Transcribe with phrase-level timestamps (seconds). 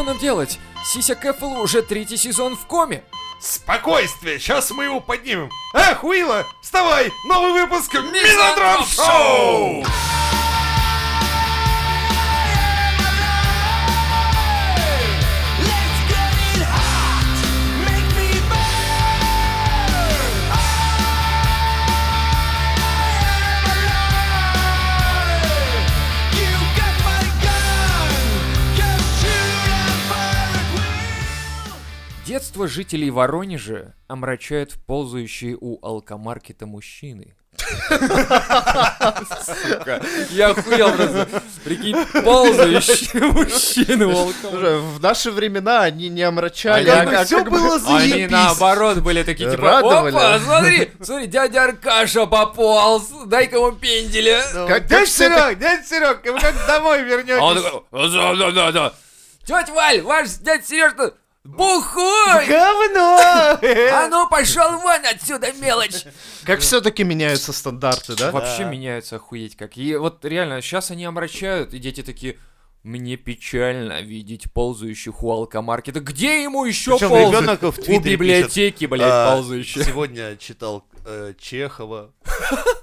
[0.00, 0.58] Что нам делать?
[0.82, 3.04] Сися Кэффл уже третий сезон в коме.
[3.38, 5.50] Спокойствие, сейчас мы его поднимем.
[5.74, 9.84] Эх, Уилла, вставай, новый выпуск Мизантроп Шоу!
[32.30, 37.34] Детство жителей Воронежа омрачает ползающие у алкомаркета мужчины.
[39.44, 41.42] Сука, я охуел просто.
[41.64, 44.76] Прикинь, ползающие мужчины у алкомаркета.
[44.78, 48.30] В наши времена они не омрачали, Они а бы- было Они заебись.
[48.30, 50.14] наоборот были такие, типа, Радовали.
[50.14, 54.40] опа, смотри, смотри, дядя Аркаша пополз, дай-ка ему пенделя.
[54.68, 57.64] Как, Дядь как все это- Серег, дядь Серег, вы как домой А он вернетесь?
[57.64, 58.92] такой, да, да, да, да.
[59.44, 62.46] Тетя Валь, ваш дядя Сережа бухой!
[62.46, 63.18] Говно!
[63.92, 66.04] А ну пошел вон отсюда, мелочь!
[66.44, 68.30] как все-таки меняются стандарты, да?
[68.30, 69.76] Вообще меняются охуеть как.
[69.76, 72.36] И вот реально, сейчас они омрачают, и дети такие,
[72.82, 76.00] мне печально видеть ползающих у алкомаркета.
[76.00, 77.88] Где ему еще Причем ползать?
[77.88, 79.84] У библиотеки, блядь, А, ползающие.
[79.84, 82.10] Сегодня читал э, Чехова,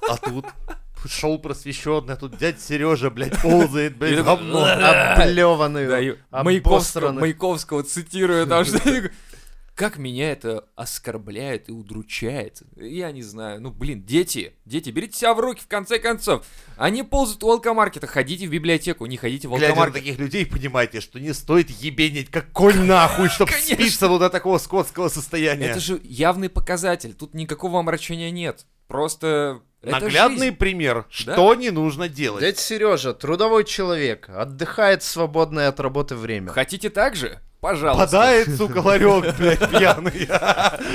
[0.07, 0.45] а тут
[1.07, 4.65] шоу просвещенное, а тут дядь Сережа, блядь, ползает, блядь, говно.
[4.65, 8.79] Облеванный, Маяковского, цитирую, потому что
[9.77, 12.63] как меня это оскорбляет и удручает.
[12.75, 13.61] Я не знаю.
[13.61, 16.43] Ну, блин, дети, дети, берите себя в руки, в конце концов.
[16.77, 19.93] Они ползают у алкомаркета, ходите в библиотеку, не ходите в Глядя алкомаркет.
[20.01, 24.57] таких людей, понимаете, что не стоит ебенить как конь нахуй, чтобы спиться вот до такого
[24.57, 25.67] скотского состояния.
[25.67, 28.65] Это же явный показатель, тут никакого омрачения нет.
[28.87, 30.55] Просто это Наглядный жизнь.
[30.55, 32.41] пример, что не нужно делать.
[32.41, 36.51] Дядя Сережа, трудовой человек, отдыхает в свободное от работы время.
[36.51, 37.39] Хотите так же?
[37.59, 38.05] Пожалуйста.
[38.05, 40.29] Подает, сука, ларек, блядь, пьяный.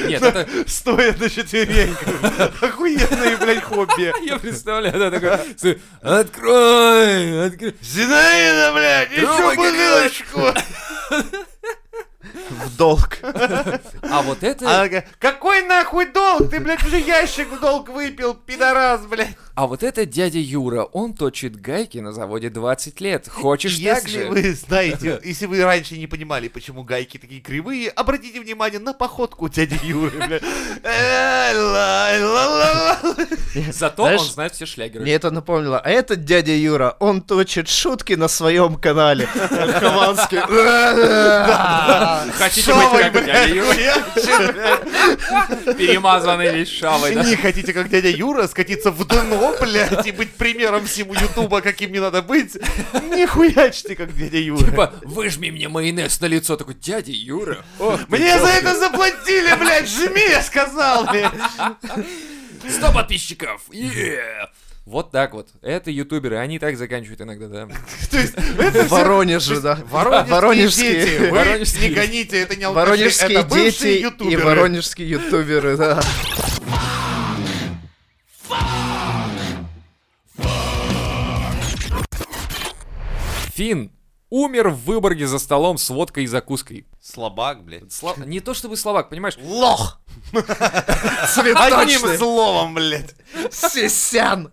[0.08, 0.48] Нет, это...
[0.66, 2.62] Стоя на четвереньках.
[2.62, 4.12] Охуенное, блядь, хобби.
[4.26, 5.80] Я представляю, да, такой...
[6.02, 7.46] Открой!
[7.46, 7.74] Открой!
[7.80, 10.40] Зинаида, блядь, еще бутылочку.
[12.50, 13.18] В долг.
[13.22, 14.66] А вот это...
[14.66, 16.50] Она такая, какой нахуй долг?
[16.50, 19.36] Ты, блядь, уже ящик в долг выпил, пидорас, блядь.
[19.54, 23.28] А вот это дядя Юра, он точит гайки на заводе 20 лет.
[23.28, 24.30] Хочешь так Если же?
[24.30, 29.48] вы знаете, если вы раньше не понимали, почему гайки такие кривые, обратите внимание на походку
[29.48, 30.42] дяди Юры, блядь.
[30.82, 31.52] Э.
[33.72, 35.02] Зато он знает все шлягеры.
[35.02, 35.78] Мне это напомнило.
[35.78, 39.26] А этот дядя Юра, он точит шутки на своем канале.
[39.26, 40.38] Хованский.
[42.36, 43.74] Хотите быть как дядя Юра?
[45.74, 47.24] Перемазанный весь шавой, да?
[47.24, 51.92] Не хотите, как дядя Юра, скатиться в дно, блядь, и быть примером всему Ютуба, каким
[51.92, 52.56] не надо быть?
[53.10, 54.64] Не хуячьте, как дядя Юра.
[54.64, 56.56] Типа, выжми мне майонез на лицо.
[56.56, 57.64] Такой, дядя Юра.
[57.78, 61.32] ты Мне за это заплатили, блядь, жми, я сказал, блядь.
[62.68, 63.62] 100 подписчиков!
[63.70, 64.48] Е!
[64.84, 65.48] Вот так вот.
[65.62, 67.68] Это ютуберы, они так заканчивают иногда, да.
[68.10, 69.78] То есть, это В Воронеже, да.
[69.88, 71.88] Воронежские, Воронежские.
[71.88, 71.88] дети.
[71.88, 74.44] Вы не гоните, это не алкаши, Воронежские это бывшие дети и ютуберы.
[74.44, 76.00] воронежские ютуберы, да.
[83.54, 83.90] Финн
[84.32, 86.86] умер в Выборге за столом с водкой и закуской.
[87.02, 87.92] Слабак, блядь.
[87.92, 89.36] Слав- Не то чтобы словак, понимаешь?
[89.42, 90.00] Лох!
[90.32, 93.14] Одним словом, блядь.
[93.50, 94.50] Сисян!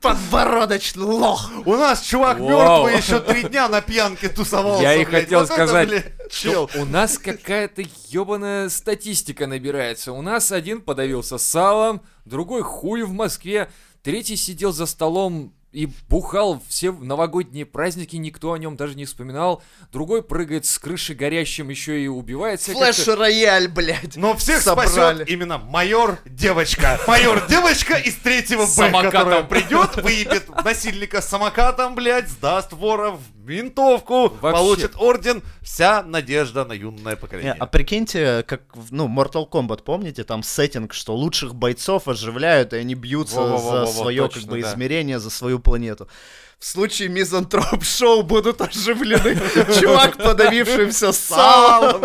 [0.00, 1.50] Подбородочный лох!
[1.64, 4.82] У нас чувак мертвый еще три дня на пьянке тусовался.
[4.82, 6.70] Я и хотел сказать, чел.
[6.76, 10.12] У нас какая-то ебаная статистика набирается.
[10.12, 13.68] У нас один подавился салом, другой хуй в Москве,
[14.04, 19.62] третий сидел за столом и бухал все новогодние праздники, никто о нем даже не вспоминал.
[19.92, 22.72] Другой прыгает с крыши горящим, еще и убивается.
[22.72, 24.16] Флэш-рояль, блядь!
[24.16, 24.88] Но всех Собрали.
[24.88, 26.98] спасет именно майор девочка.
[27.06, 29.10] Майор девочка из третьего Б, Самокатом.
[29.10, 34.58] которая придет, выебет насильника с самокатом, блядь, сдаст вора в ментовку, Вообще.
[34.60, 35.42] получит орден.
[35.62, 37.56] Вся надежда на юное Не, поколение.
[37.58, 42.76] а прикиньте, как, в- ну, Mortal Kombat, помните, там сеттинг, что лучших бойцов оживляют, и
[42.76, 44.72] они бьются Во-во-во-во-во, за свое, как точно, бы, да.
[44.72, 46.08] измерение, за свою планету.
[46.58, 49.36] В случае мизантроп-шоу будут оживлены
[49.78, 52.00] чувак, подавившимся салом.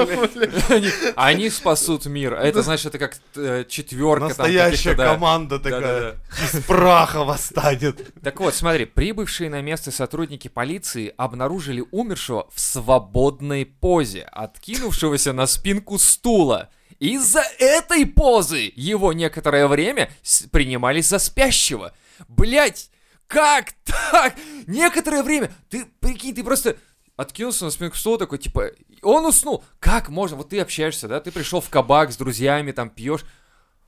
[1.16, 2.34] они спасут мир.
[2.34, 4.26] А это значит, это как э, четверка.
[4.26, 8.14] Настоящая команда такая из праха восстанет.
[8.22, 15.48] Так вот, смотри, прибывшие на место сотрудники полиции обнаружили умершего в свободной позе, откинувшегося на
[15.48, 16.70] спинку стула.
[17.00, 20.12] Из-за этой позы его некоторое время
[20.52, 21.94] принимали за спящего.
[22.28, 22.92] Блять,
[23.28, 24.36] как так?
[24.68, 26.76] Некоторое время, ты прикинь, ты просто
[27.16, 29.64] откинулся на спинку стула такой, типа, он уснул.
[29.80, 30.36] Как можно?
[30.36, 33.24] Вот ты общаешься, да, ты пришел в кабак с друзьями, там пьешь.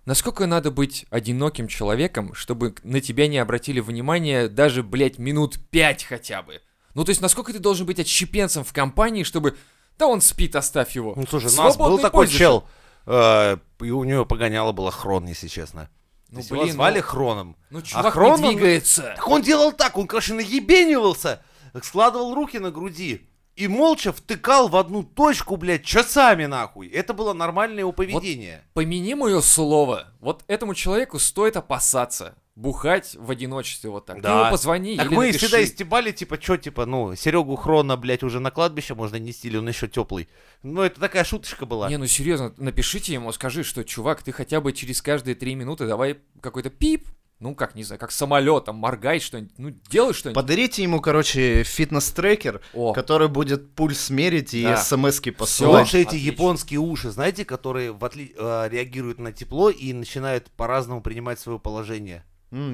[0.05, 6.05] Насколько надо быть одиноким человеком, чтобы на тебя не обратили внимание даже, блядь, минут пять
[6.05, 6.61] хотя бы?
[6.93, 9.57] Ну, то есть, насколько ты должен быть отщепенцем в компании, чтобы...
[9.97, 11.13] Да он спит, оставь его.
[11.15, 12.67] Ну, слушай, у нас был Свободный такой чел,
[13.05, 15.89] э, и у него погоняло было хрон, если честно.
[16.29, 17.55] Ну, есть его блин, звали ну- Хроном.
[17.69, 19.13] Ну, чувак Хрон, не он- двигается.
[19.15, 21.43] Так он делал так, он, короче, наебенивался,
[21.83, 26.87] складывал руки на груди и молча втыкал в одну точку, блядь, часами нахуй.
[26.87, 28.63] Это было нормальное его поведение.
[28.73, 30.07] Помяни мое слово.
[30.19, 32.35] Вот этому человеку стоит опасаться.
[32.55, 34.17] Бухать в одиночестве вот так.
[34.17, 34.41] Ты Да.
[34.41, 35.47] ему позвони Так или мы напиши.
[35.47, 39.57] всегда истебали, типа, что, типа, ну, Серегу Хрона, блядь, уже на кладбище можно нести, или
[39.57, 40.29] он еще теплый.
[40.61, 41.89] Ну, это такая шуточка была.
[41.89, 45.87] Не, ну серьезно, напишите ему, скажи, что, чувак, ты хотя бы через каждые три минуты
[45.87, 47.07] давай какой-то пип,
[47.39, 50.35] ну как, не знаю, как самолет, там, моргай что-нибудь, ну делай что-нибудь.
[50.39, 54.77] Подарите ему, короче, фитнес-трекер, О, который будет пульс мерить и Да.
[54.77, 55.85] смс-ки посылать.
[55.85, 61.01] Лучше эти японские уши, знаете, которые в отли- э, реагируют на тепло и начинают по-разному
[61.01, 62.23] принимать свое положение.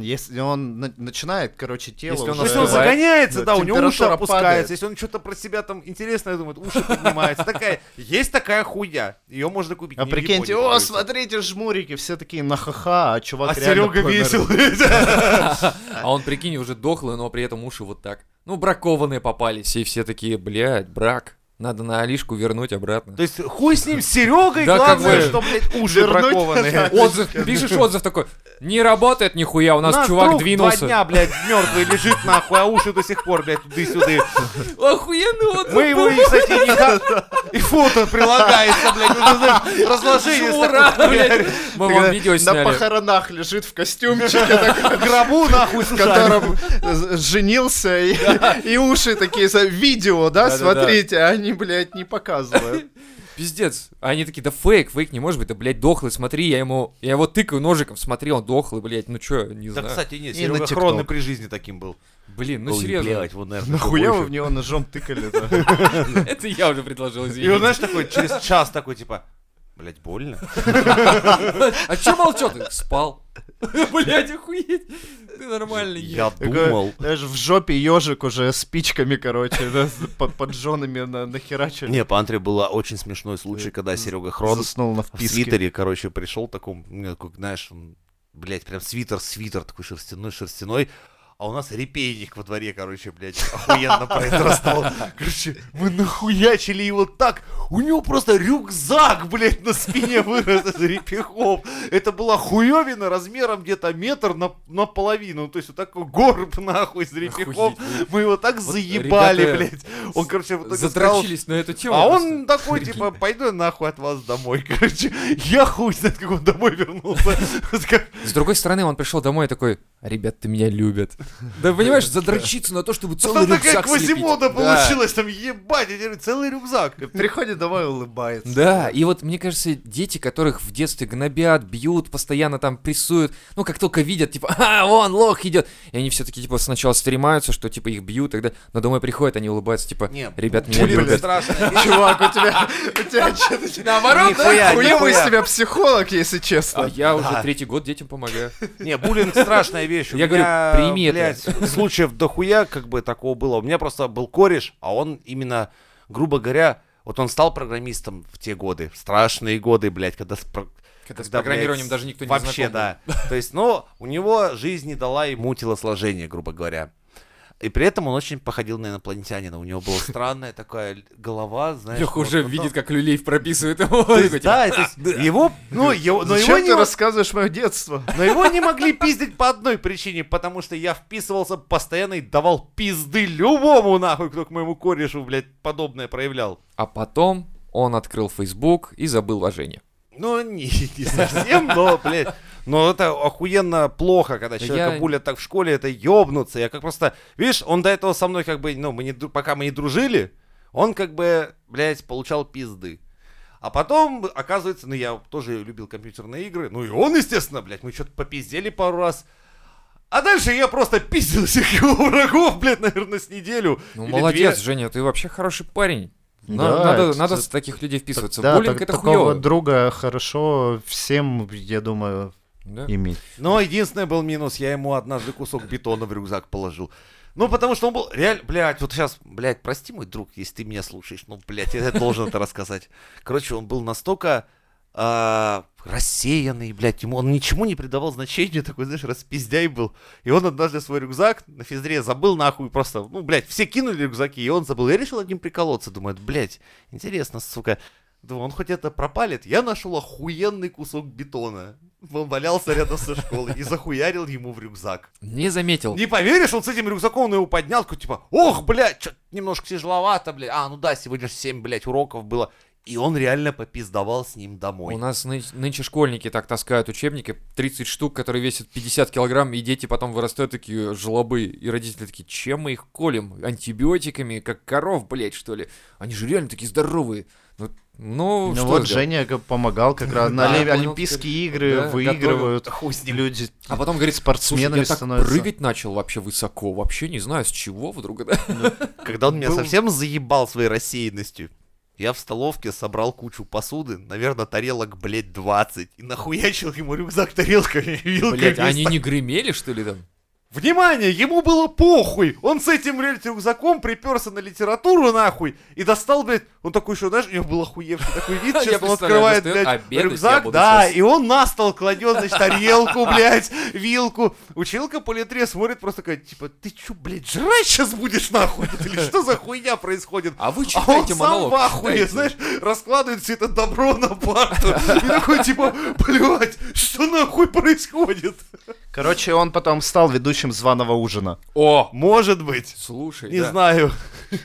[0.02, 3.64] Если он на- начинает, короче, тело Если он уже- если он загоняется, Да, да, у
[3.64, 4.28] него уши опускаются.
[4.28, 4.70] падает.
[4.70, 7.46] Если он что-то про себя там интересное думает, уши поднимаются.
[7.46, 9.16] Такая, есть такая хуйня.
[9.30, 9.98] Ее можно купить.
[9.98, 14.10] А прикиньте, о, смотрите, жмурики, все такие на ха-ха, а чувак А Серега помер.
[14.10, 14.46] весел.
[16.04, 18.26] а он, прикинь, уже дохлый, но при этом уши вот так.
[18.46, 21.36] Ну, бракованные попались, и все такие, блядь, брак.
[21.60, 23.14] Надо на Алишку вернуть обратно.
[23.18, 26.22] То есть хуй с ним, с Серегой, Да, как главное, бы- что, блядь, уши Вернуть
[26.22, 26.88] бракованные.
[26.94, 28.28] Отзыв, пишешь отзыв такой,
[28.62, 30.78] не работает нихуя, у нас, чувак друг двинулся.
[30.78, 34.22] два дня, блядь, мертвый лежит нахуй, а уши до сих пор, блядь, туды-сюды.
[34.78, 35.74] Охуенный отзыв.
[35.74, 41.08] Мы его, и, кстати, не И фото прилагается, блядь, ну, знаешь, разложение с Ура, такой,
[41.10, 41.48] блядь.
[41.76, 42.64] Мы вам видео На сняли.
[42.64, 48.00] похоронах лежит в костюмчике, гробу, нахуй, с з- женился,
[48.64, 52.88] и уши такие, за- видео, да, смотрите, а они, блядь, не показывают.
[53.36, 53.90] Пиздец.
[54.02, 56.94] А они такие, да фейк, фейк не может быть, да, блядь, дохлый, смотри, я ему,
[57.02, 59.88] я его тыкаю ножиком, смотри, он дохлый, блядь, ну чё, не Да, знаю.
[59.88, 60.78] кстати, нет, И на Серега ТикТок.
[60.78, 61.96] Хронный при жизни таким был.
[62.28, 63.12] Блин, ну Ой, серьезно.
[63.12, 65.48] блядь, вот, наверное, Нахуя вы в него ножом тыкали-то?
[66.28, 69.24] Это я уже предложил, И он, знаешь, такой, через час такой, типа,
[69.80, 70.38] блядь, больно?
[71.88, 72.66] А чё молчал ты?
[72.70, 73.24] Спал.
[73.92, 74.88] Блядь, охуеть.
[75.38, 76.02] Ты нормальный.
[76.02, 76.94] Я думал.
[77.00, 80.36] Знаешь, в жопе ежик уже спичками, короче, под-
[81.06, 81.90] на- нахерачили.
[81.90, 86.10] Не, по Антре был очень смешной случай, когда Серега Хрон Заснул на в свитере, короче,
[86.10, 87.96] пришел таком, такой, знаешь, он,
[88.34, 90.90] блядь, прям свитер, свитер такой шерстяной, шерстяной,
[91.40, 94.86] а у нас репейник во дворе, короче, блядь, охуенно произрастал.
[95.18, 101.62] Короче, мы нахуячили его так, у него просто рюкзак, блядь, на спине вырос из репехов.
[101.92, 107.14] Это была хуевина размером где-то метр на, наполовину, то есть вот такой горб нахуй из
[107.14, 107.74] репехов.
[108.10, 109.86] Мы его так Вот заебали, ребята блядь.
[110.16, 111.96] Он, короче, в итоге сказал, на эту тему.
[111.96, 112.28] а просто.
[112.28, 115.14] он такой, типа, пойду я нахуй от вас домой, короче.
[115.46, 117.24] Я хуй знает, как он домой вернулся.
[117.72, 117.88] Вот
[118.26, 121.16] С другой стороны, он пришел домой и такой, ребят, ты меня любят.
[121.62, 124.08] Да понимаешь, задрочиться на то, чтобы целый такая рюкзак слепить.
[124.08, 124.56] Квазимода Да.
[124.56, 125.90] получилась, там, ебать,
[126.22, 126.96] целый рюкзак.
[127.14, 128.54] Приходит домой улыбается.
[128.54, 133.64] Да, и вот мне кажется, дети, которых в детстве гнобят, бьют, постоянно там прессуют, ну
[133.64, 137.70] как только видят, типа, а, вон, лох идет, и они все-таки типа сначала стремаются, что
[137.70, 141.56] типа их бьют, тогда, но домой приходят, они улыбаются, типа, ребят, меня страшно.
[141.84, 143.84] Чувак, у тебя, у тебя что-то...
[143.84, 146.92] Наоборот, Нихуя, Хуёвый из тебя психолог, если А честно.
[146.96, 147.42] я уже Да.
[147.42, 148.52] третий год детям помогаю.
[148.80, 150.10] Не, буллинг страшная вещь.
[150.14, 150.44] Я говорю,
[150.76, 151.19] прими это.
[151.20, 153.58] Блядь, случаев дохуя как бы такого было.
[153.58, 155.72] У меня просто был кореш, а он именно,
[156.08, 160.40] грубо говоря, вот он стал программистом в те годы, в страшные годы, блядь, когда с
[160.46, 160.68] про-
[161.08, 162.74] Когда с Когда, программированием блядь, даже никто не Вообще, знаком
[163.06, 163.20] да.
[163.30, 166.92] То есть, ну, у него жизнь не дала ему телосложение, грубо говоря.
[167.60, 169.60] И при этом он очень походил на инопланетянина.
[169.60, 172.00] У него была странная такая голова, знаешь.
[172.00, 174.06] Леха уже видит, как Люлеев прописывает его.
[174.40, 178.04] Да, его, ну, его, Зачем не ты рассказываешь мое детство?
[178.18, 182.72] но его не могли пиздить по одной причине, потому что я вписывался постоянно и давал
[182.76, 186.60] пизды любому нахуй, кто к моему корешу, блядь, подобное проявлял.
[186.76, 189.82] А потом он открыл Facebook и забыл о Жене.
[190.20, 192.36] Ну, не, не совсем, но, блядь.
[192.70, 196.60] Но это охуенно плохо, когда Да человека я- булят так в школе, это ёбнуться.
[196.60, 197.16] Я как просто...
[197.38, 200.32] Видишь, он до этого со мной как бы, ну, мы не, пока мы не дружили,
[200.72, 203.00] он как бы, блядь, получал пизды.
[203.62, 206.70] А потом, оказывается, ну, я тоже любил компьютерные игры.
[206.70, 209.26] Ну, и он, естественно, блядь, мы что-то попиздели пару раз.
[210.10, 213.80] А дальше я просто пиздил всех его врагов, блядь, наверное, с неделю.
[213.96, 214.64] Ну, или молодец, две.
[214.64, 216.12] Женя, ты вообще хороший парень.
[216.48, 218.42] На- Да, надо, это- надо с таких людей вписываться.
[218.42, 219.36] Да, Буллинг так- это такого хуёво.
[219.36, 222.34] друга хорошо всем, я думаю,
[222.66, 222.86] Да.
[222.88, 223.18] иметь.
[223.38, 226.92] Но единственный был минус, я ему однажды кусок бетона в рюкзак положил.
[227.36, 230.66] Ну, потому что он был реально, блядь, вот сейчас, блядь, прости, мой друг, если ты
[230.66, 232.90] меня слушаешь, ну, блядь, я должен это рассказать.
[233.24, 234.48] Короче, он был настолько
[234.94, 239.94] а, рассеянный, блядь, ему он ничему не придавал значения, такой, знаешь, распиздяй был.
[240.24, 244.42] И он однажды свой рюкзак на физре забыл нахуй просто, ну, блядь, все кинули рюкзаки,
[244.42, 244.90] и он забыл.
[244.90, 246.60] Я решил одним приколоться, думаю, блядь,
[246.92, 247.78] интересно, сука.
[248.22, 249.46] Думаю, он хоть это пропалит.
[249.46, 251.78] Я нашел охуенный кусок бетона.
[252.14, 255.10] Он валялся рядом со школой и захуярил ему в рюкзак.
[255.22, 255.96] Не заметил.
[255.96, 259.68] Не поверишь, он с этим рюкзаком он его поднял, такой, типа, ох, блядь, что немножко
[259.68, 260.50] тяжеловато, блядь.
[260.54, 262.52] А, ну да, сегодня же 7, блядь, уроков было.
[262.86, 264.96] И он реально попиздавал с ним домой.
[264.96, 269.60] У нас ны- нынче школьники так таскают учебники, 30 штук, которые весят 50 килограмм, и
[269.62, 273.36] дети потом вырастают такие жлобы, и родители такие, чем мы их колем?
[273.44, 275.68] Антибиотиками, как коров, блядь, что ли?
[276.00, 277.28] Они же реально такие здоровые.
[278.02, 278.90] Ну, ну, Ну что вот сделать?
[278.90, 282.68] Женя помогал как раз на Да, Олимпи- понял, Олимпийские игры Да, выигрывают
[283.06, 283.50] люди.
[283.68, 285.30] А потом говорит, спортсменами слушай, я так становятся.
[285.34, 288.40] прыгать начал вообще высоко, вообще не знаю, с чего вдруг это.
[289.04, 291.50] Когда он меня Был- совсем заебал своей рассеянностью,
[291.98, 298.00] я в столовке собрал кучу посуды, наверное, тарелок, блядь, 20, и нахуячил ему рюкзак тарелками
[298.02, 298.40] и вилками.
[298.40, 299.98] Блять, они не гремели, что ли, там?
[300.52, 302.36] Внимание, ему было похуй!
[302.42, 307.10] Он с этим, блядь, рюкзаком приперся на литературу, нахуй, и достал, блядь, он такой еще,
[307.10, 311.28] знаешь, у него был охуевший такой вид, сейчас он открывает, блядь, рюкзак, да, и он
[311.28, 314.36] на стол кладет, значит, тарелку, блядь, вилку.
[314.56, 318.68] Училка по литре смотрит просто такая, типа, ты чё, блядь, жрать сейчас будешь, нахуй?
[318.86, 320.34] Или что за хуйня происходит?
[320.40, 321.52] А вы А он читайте сам монолог.
[321.52, 324.70] в ахуе, знаешь, раскладывает все это добро на парту.
[324.70, 328.36] И такой, типа, блядь, что нахуй происходит?
[328.92, 331.38] Короче, он потом стал ведущим званого ужина.
[331.54, 332.74] О, Может быть.
[332.78, 333.52] слушай, Не да.
[333.52, 333.92] знаю.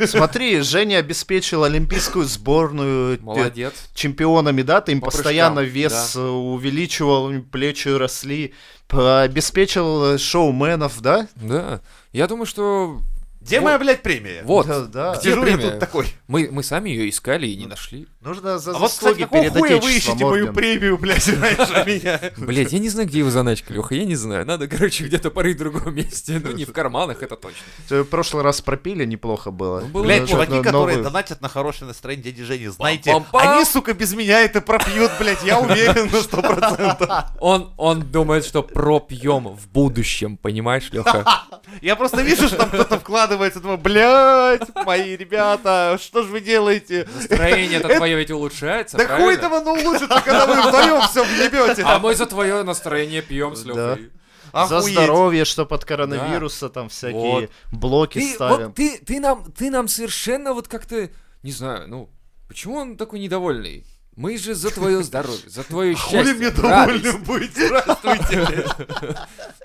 [0.06, 3.74] Смотри, Женя обеспечил олимпийскую сборную э, Молодец.
[3.94, 8.54] чемпионами, да, ты им По постоянно прыжкам, вес э, увеличивал, плечи росли,
[8.88, 11.28] обеспечил э, шоуменов, да?
[11.36, 11.80] Да.
[12.12, 13.00] Я думаю, что...
[13.40, 13.64] Где Вот.
[13.66, 14.42] моя, блядь, премия?
[14.44, 14.66] Вот.
[14.66, 15.16] Да, да.
[15.20, 15.70] Где я премия?
[15.72, 16.06] тут такой.
[16.28, 18.06] Мы, мы сами ее искали и не нашли.
[18.24, 22.18] Нужно за А вот, кстати, какого хуя вы ищете мою премию, блядь, раньше меня?
[22.38, 24.46] Блять, я не знаю, где его заначка, Леха, я не знаю.
[24.46, 26.40] Надо, короче, где-то порыть в другом месте.
[26.42, 27.60] Ну, не в карманах, это точно.
[27.90, 29.84] В прошлый раз пропили, неплохо было.
[29.92, 34.40] Ну, Блядь, чуваки, которые донатят на хорошее настроение дяди Жени, знаете, они, сука, без меня
[34.40, 37.26] это пропьют, блядь, я уверен на сто процентов.
[37.40, 41.24] Он, он думает, что пропьем в будущем, понимаешь, Леха?
[41.82, 47.08] Я просто вижу, что там кто-то вкладывается, думаю, блядь, мои ребята, что же вы делаете?
[47.14, 49.42] Настроение-то твое ведь улучшается, Да хуй правильно?
[49.42, 51.82] там оно улучшится, когда вы вдвоем все въебете.
[51.84, 53.96] А мы за твое настроение пьем с Да.
[53.96, 54.10] Лехой.
[54.52, 54.92] За Охуеть.
[54.94, 57.50] здоровье, что под коронавируса там всякие Вот.
[57.72, 58.66] блоки Ты, ставим.
[58.66, 61.08] вот ты, ты, нам, ты нам совершенно вот как-то,
[61.42, 62.08] не знаю, ну,
[62.46, 63.84] почему он такой недовольный?
[64.16, 66.20] Мы же за твое здоровье, за твое счастье.
[66.22, 67.02] Хули мне радость.
[67.02, 68.64] довольным быть, здравствуйте.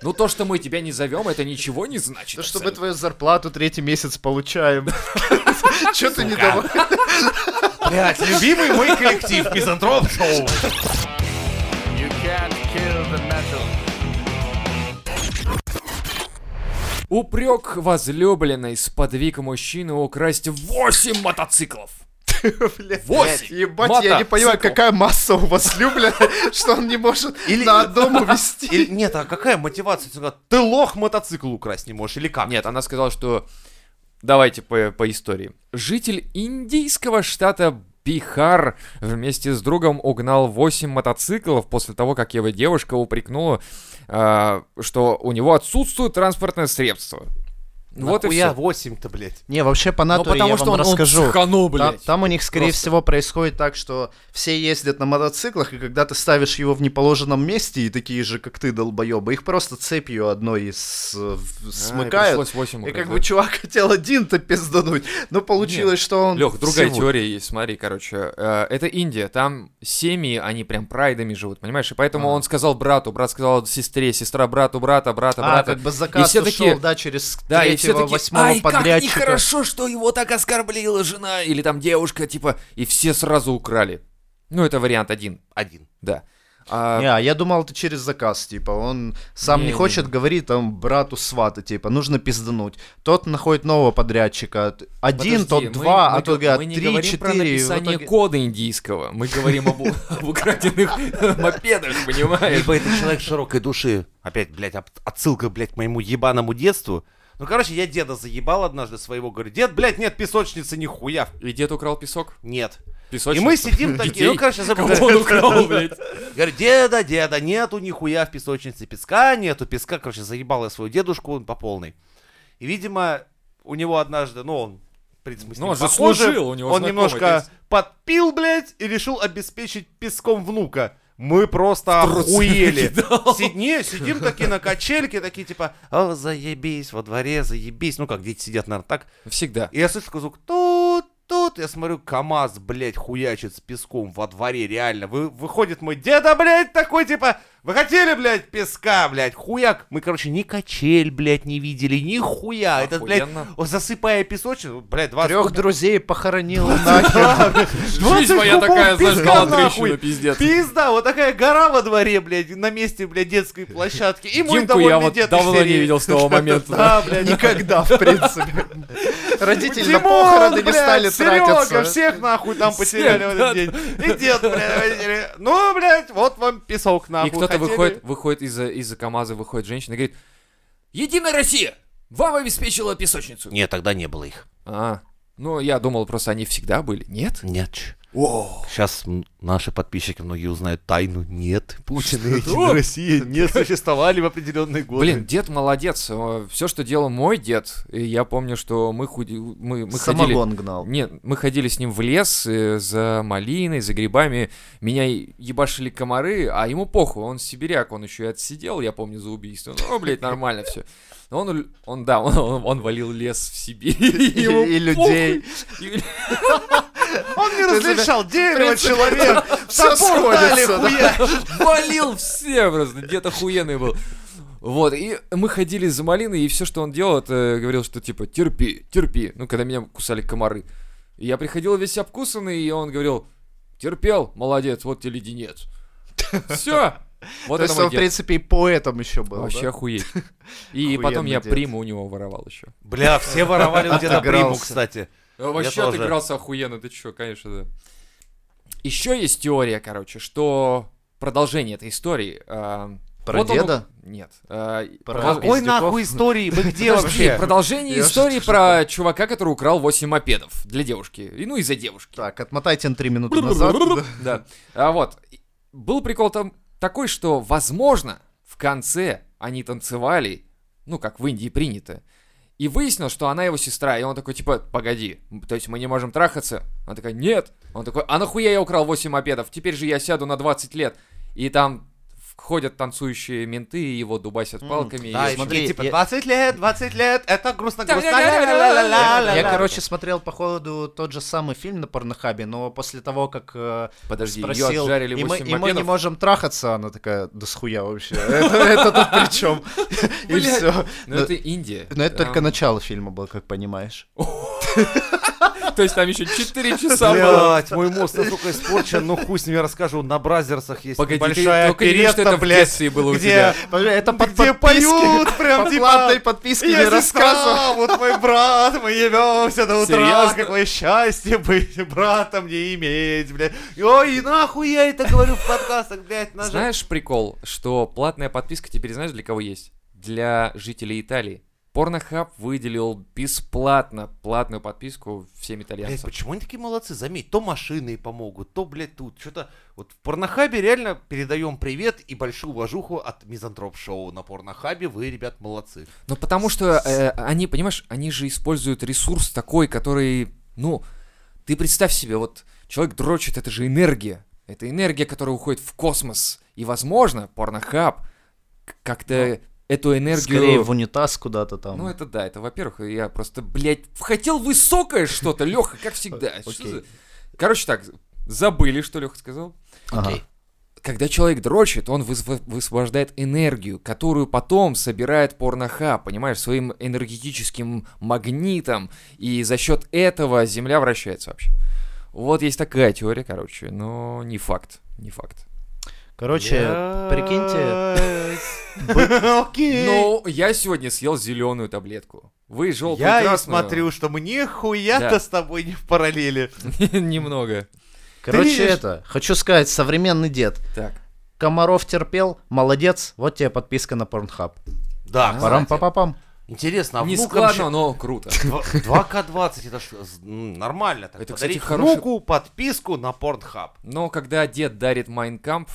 [0.01, 2.38] Ну, то, что мы тебя не зовем, это ничего не значит.
[2.38, 2.75] Да чтобы абсолютно.
[2.77, 4.88] твою зарплату третий месяц получаем.
[5.94, 6.70] Че ты не доволен?
[7.89, 10.46] Блядь, любимый мой коллектив, Мизантроп Шоу.
[17.10, 21.89] Упрек возлюбленной сподвиг мужчину украсть 8 мотоциклов.
[23.08, 24.62] Восемь Ебать, я не понимаю, мотоциклов.
[24.62, 26.13] какая масса у вас любля,
[26.53, 28.67] что он не может Или- на одном увезти.
[28.67, 30.12] Или, нет, а какая мотивация?
[30.48, 32.48] Ты лох, мотоцикл украсть не можешь, или как?
[32.48, 33.48] Нет, она сказала, что...
[34.22, 35.52] Давайте по, по истории.
[35.72, 42.96] Житель индийского штата Бихар вместе с другом угнал 8 мотоциклов после того, как его девушка
[42.96, 43.62] упрекнула,
[44.08, 47.28] а, что у него отсутствует транспортное средство.
[48.06, 48.53] Вот и все.
[48.56, 49.44] 8-то, блядь.
[49.48, 51.24] Не, вообще по Ну, натуре я потому что вам он, он расскажу.
[51.24, 52.03] психанул, Там, блядь.
[52.03, 52.79] там у них, скорее Просто.
[52.82, 57.46] всего, происходит так, что все ездят на мотоциклах, и когда ты ставишь его в неположенном
[57.46, 61.72] месте, и такие же, как ты, долбоебы, их просто цепью одной с- в- А, и
[61.72, 62.38] смыкают.
[62.39, 63.13] пришлось 8 И украсть, как да?
[63.13, 66.38] бы чувак хотел один-то пиздануть, но получилось, что он...
[66.38, 68.32] Лех, другая всего- теория есть, смотри, короче.
[68.38, 71.91] э, это Индия, там семьи, они прям прайдами живут, понимаешь?
[71.91, 72.34] И поэтому А.
[72.34, 75.72] он сказал брату, брат сказал сестре, сестра брату, брата, брата, А, брата.
[75.74, 79.19] как бы заказ все ушел, такие- да, через Да, и все восьмого ай, как подрядчика.
[79.19, 84.01] нехорошо, что его так оскорбила жена, или там девушка, типа, и все сразу украли.
[84.50, 85.88] Ну, это вариант один, Один.
[86.01, 86.24] да.
[86.72, 89.77] А, Не, а я думал, это через заказ, типа, он сам не, Не-не-не.
[89.77, 92.75] хочет, говорит там брату свата, типа, нужно пиздануть.
[93.01, 96.75] Тот находит нового подрядчика, один, подожди, тот мы- два, мы а тот говорят Мы не
[96.75, 97.51] три, говорим про четыре.
[97.53, 100.96] написание итоге- кода индийского, мы говорим об, об украденных
[101.39, 102.58] мопедах, понимаешь?
[102.60, 104.05] Либо это человек широкой души.
[104.22, 107.03] Опять, блядь, отсылка, блядь, к моему ебаному детству.
[107.39, 109.31] Ну, короче, я деда заебал однажды своего.
[109.31, 111.29] Говорю, дед, блядь, нет песочницы нихуя.
[111.39, 112.34] И дед украл песок?
[112.43, 112.79] Нет.
[113.12, 113.41] Песочница?
[113.41, 114.89] И мы сидим такие, ну, короче, забыл.
[114.89, 115.93] Кого он украл, блядь?
[116.36, 120.00] Говорю, деда, деда, нету нихуя в песочнице песка, нету песка.
[120.00, 121.96] Короче, заебал я свою дедушку по полной.
[122.60, 123.22] И, видимо,
[123.63, 124.79] у него однажды, ну, он,
[125.22, 128.75] в принципе, с Ну, он же похожи, служил, у него Он немножко есть- подпил, блядь,
[128.79, 130.98] и решил обеспечить песком внука.
[131.20, 132.88] Мы просто охуели.
[132.96, 133.36] кидал.
[133.36, 137.98] Си- не, сидим такие на качельке, такие типа, о, заебись, во дворе, заебись.
[137.98, 139.06] Ну, как дети сидят, наверное, так.
[139.26, 139.68] Всегда.
[139.74, 141.60] И я слышу звук, тут, тут.
[141.60, 145.08] Я смотрю, КамАЗ, блядь, хуячит с песком во дворе, реально.
[145.08, 149.86] Вы, выходит мой деда, блядь, такой, типа, вы хотели, блядь, песка, блядь, хуяк.
[149.89, 152.82] Мы, короче, ни качель, блядь, не видели, ни хуя.
[152.82, 153.48] Этот, блядь, Охуенно.
[153.58, 157.68] о, засыпая песочницу, блядь, 20 Трех куб- друзей похоронил нахер.
[157.88, 159.89] Жизнь 20 моя кубов такая песка, зажгла нахуй.
[159.89, 160.38] трещину, пиздец.
[160.38, 164.28] Пизда, вот такая гора во дворе, блядь, на месте, блядь, детской площадки.
[164.28, 165.74] И мой Димку я довольный вот дед давно не серии.
[165.80, 166.72] видел с того момента.
[166.75, 167.30] Да, блядь.
[167.30, 168.66] Никогда, в принципе.
[169.39, 171.84] Родители на Димон, похороны не блядь, стали Серега, тратиться.
[171.84, 173.72] всех нахуй там потеряли в этот день.
[174.06, 177.30] И дед, блядь, ну, блядь, вот вам песок нахуй.
[177.50, 177.77] Кто-то Хотели?
[177.77, 180.15] выходит, выходит из-за из КамАЗа, выходит женщина и говорит,
[180.91, 181.75] Единая Россия
[182.10, 183.51] вам обеспечила песочницу.
[183.51, 184.48] Нет, тогда не было их.
[184.65, 185.01] А,
[185.38, 187.06] ну я думал, просто они всегда были.
[187.08, 187.44] Нет?
[187.44, 187.98] Нет.
[188.12, 189.04] О, Сейчас
[189.39, 191.24] наши подписчики многие узнают тайну.
[191.30, 192.38] Нет, Путин и?
[192.38, 195.01] Единая Россия не существовали в определенные годы.
[195.01, 196.12] Блин, дед молодец.
[196.50, 199.34] Все, что делал мой дед, и я помню, что мы худи...
[199.34, 200.24] мы, мы ходили...
[200.24, 200.86] Самогон гнал.
[200.88, 204.50] Нет, мы ходили с ним в лес э, за малиной, за грибами.
[204.82, 209.30] Меня ебашили комары, а ему похуй, он сибиряк, он еще и отсидел, я помню, за
[209.30, 209.75] убийство.
[209.88, 210.84] Ну, блядь, нормально все.
[211.30, 213.96] Но он, он, да, он, он, он валил лес в Сибирь.
[214.00, 215.44] И и людей.
[217.36, 219.44] Он не разрешал дерево, человек.
[219.70, 220.80] сходится, да.
[220.80, 221.66] хуя.
[221.66, 223.96] Валил все просто, дед охуенный был.
[224.62, 228.28] Вот, и мы ходили за малиной, и все, что он делал, это говорил, что типа
[228.28, 229.32] терпи, терпи.
[229.36, 230.66] Ну, когда меня кусали комары.
[231.18, 233.25] И я приходил весь обкусанный, и он говорил,
[233.78, 235.68] терпел, молодец, вот тебе леденец.
[236.50, 236.96] Все.
[237.48, 239.70] Вот То это есть он, в принципе, и поэтом еще был, Вообще да?
[239.70, 240.05] охуеть.
[240.74, 241.51] И потом Охуенный я дед.
[241.51, 242.68] приму у него воровал еще.
[242.81, 245.10] Бля, все воровали у деда приму, кстати.
[245.40, 245.98] Вообще тоже.
[245.98, 247.70] отыгрался охуенно, ты чё, конечно, да.
[248.84, 252.42] Еще есть теория, короче, что продолжение этой истории.
[252.48, 253.86] а, Про вот он- деда?
[254.04, 254.32] Нет.
[254.48, 256.50] а, Про Какой нахуй истории?
[256.50, 257.36] Вы где вообще?
[257.38, 261.22] продолжение истории про чувака, который украл 8 мопедов для девушки.
[261.22, 262.16] И, ну, из-за девушки.
[262.16, 263.75] Так, отмотайте на три минуты назад.
[264.24, 264.46] Да.
[264.74, 265.18] А вот.
[265.74, 270.46] Был прикол там такой, что, возможно, в конце они танцевали,
[270.86, 272.02] ну, как в Индии принято.
[272.59, 273.98] И выяснилось, что она его сестра.
[273.98, 276.63] И он такой, типа, погоди, то есть мы не можем трахаться?
[276.85, 277.53] Она такая, нет.
[277.74, 279.50] Он такой, а нахуя я украл 8 мопедов?
[279.50, 280.98] Теперь же я сяду на 20 лет.
[281.35, 281.89] И там
[282.50, 285.12] входят танцующие менты, и его дубасят палками.
[285.12, 288.09] Да, и и смотри, типа, я- 20 лет, 20 лет, это грустно-грустно.
[289.35, 293.90] Я, короче, смотрел, походу, тот же самый фильм на порнохабе, но после того, как э,
[294.07, 297.83] Подожди, спросил, отжарили и, мы, 8 и мы не можем трахаться, она такая, да схуя
[297.83, 299.64] вообще, это, тут при чем?
[300.27, 300.88] И все.
[301.05, 301.85] Ну, это Индия.
[301.92, 304.07] Но это только начало фильма было, как понимаешь.
[305.75, 307.55] То есть там еще 4 часа было.
[307.55, 310.01] Блять, мой мозг настолько испорчен, ну хуй с ними расскажу.
[310.03, 313.53] На бразерсах есть Погоди, ты только не говори, что это в детстве было у тебя.
[313.72, 315.79] Это под где поют прям типа...
[315.79, 317.75] платной подписке Я не сестра, рассказываю.
[317.75, 320.34] вот мой брат, мы ебемся до утра, Серьезно?
[320.36, 323.53] какое счастье быть братом не иметь, блядь.
[323.82, 326.29] Ой, нахуй я это говорю в подкастах, блядь.
[326.36, 329.72] Знаешь прикол, что платная подписка теперь знаешь для кого есть?
[329.94, 331.44] Для жителей Италии.
[331.74, 336.10] Порнохаб выделил бесплатно платную подписку всем Блядь, итальянцам.
[336.10, 336.96] почему они такие молодцы?
[336.96, 339.20] Заметь, то машины помогут, то, блядь, тут.
[339.20, 344.88] Что-то вот в Порнохабе реально передаем привет и большую уважуху от Мизантроп Шоу на Порнохабе.
[344.88, 345.88] Вы, ребят, молодцы.
[346.08, 350.84] Ну потому что э, они, понимаешь, они же используют ресурс такой, который, ну,
[351.46, 354.25] ты представь себе, вот человек дрочит, это же энергия.
[354.48, 356.40] Это энергия, которая уходит в космос.
[356.55, 358.08] И, возможно, порнохаб
[358.84, 360.40] как-то эту энергию...
[360.40, 361.77] Скорее в унитаз куда-то там.
[361.77, 366.34] Ну, это да, это во-первых, я просто, блядь, хотел высокое что-то, Леха, как всегда.
[366.46, 366.84] Окей.
[367.38, 367.84] Короче, так,
[368.25, 369.55] забыли, что Леха сказал.
[369.92, 370.20] Ага.
[370.82, 378.90] Когда человек дрочит, он высво- высвобождает энергию, которую потом собирает порнохаб, понимаешь, своим энергетическим магнитом,
[379.18, 381.51] и за счет этого Земля вращается вообще.
[382.12, 385.49] Вот есть такая теория, короче, но не факт, не факт.
[386.20, 386.60] Короче,
[387.10, 387.96] прикиньте,
[389.40, 389.86] Окей.
[389.86, 392.32] Ну, я сегодня съел зеленую таблетку.
[392.48, 393.60] Вы желтую Я и красную.
[393.62, 395.20] смотрю, что мы нихуя-то Да.
[395.20, 396.51] с тобой не в параллели.
[396.92, 397.68] Немного.
[398.22, 400.60] короче, это, хочу сказать, современный дед.
[400.75, 400.94] Так.
[401.38, 404.53] Комаров терпел, молодец, вот тебе подписка на Pornhub.
[405.05, 405.79] Да, Парам кстати.
[405.79, 408.29] па пам Интересно, а не складно, но круто.
[408.44, 408.62] Два-
[409.03, 409.84] 2К20, это ж
[410.24, 411.08] м, нормально.
[411.08, 413.77] Так, Это, кстати, хороший- внуку подписку на Pornhub.
[413.84, 415.70] Но когда дед дарит Майнкамп,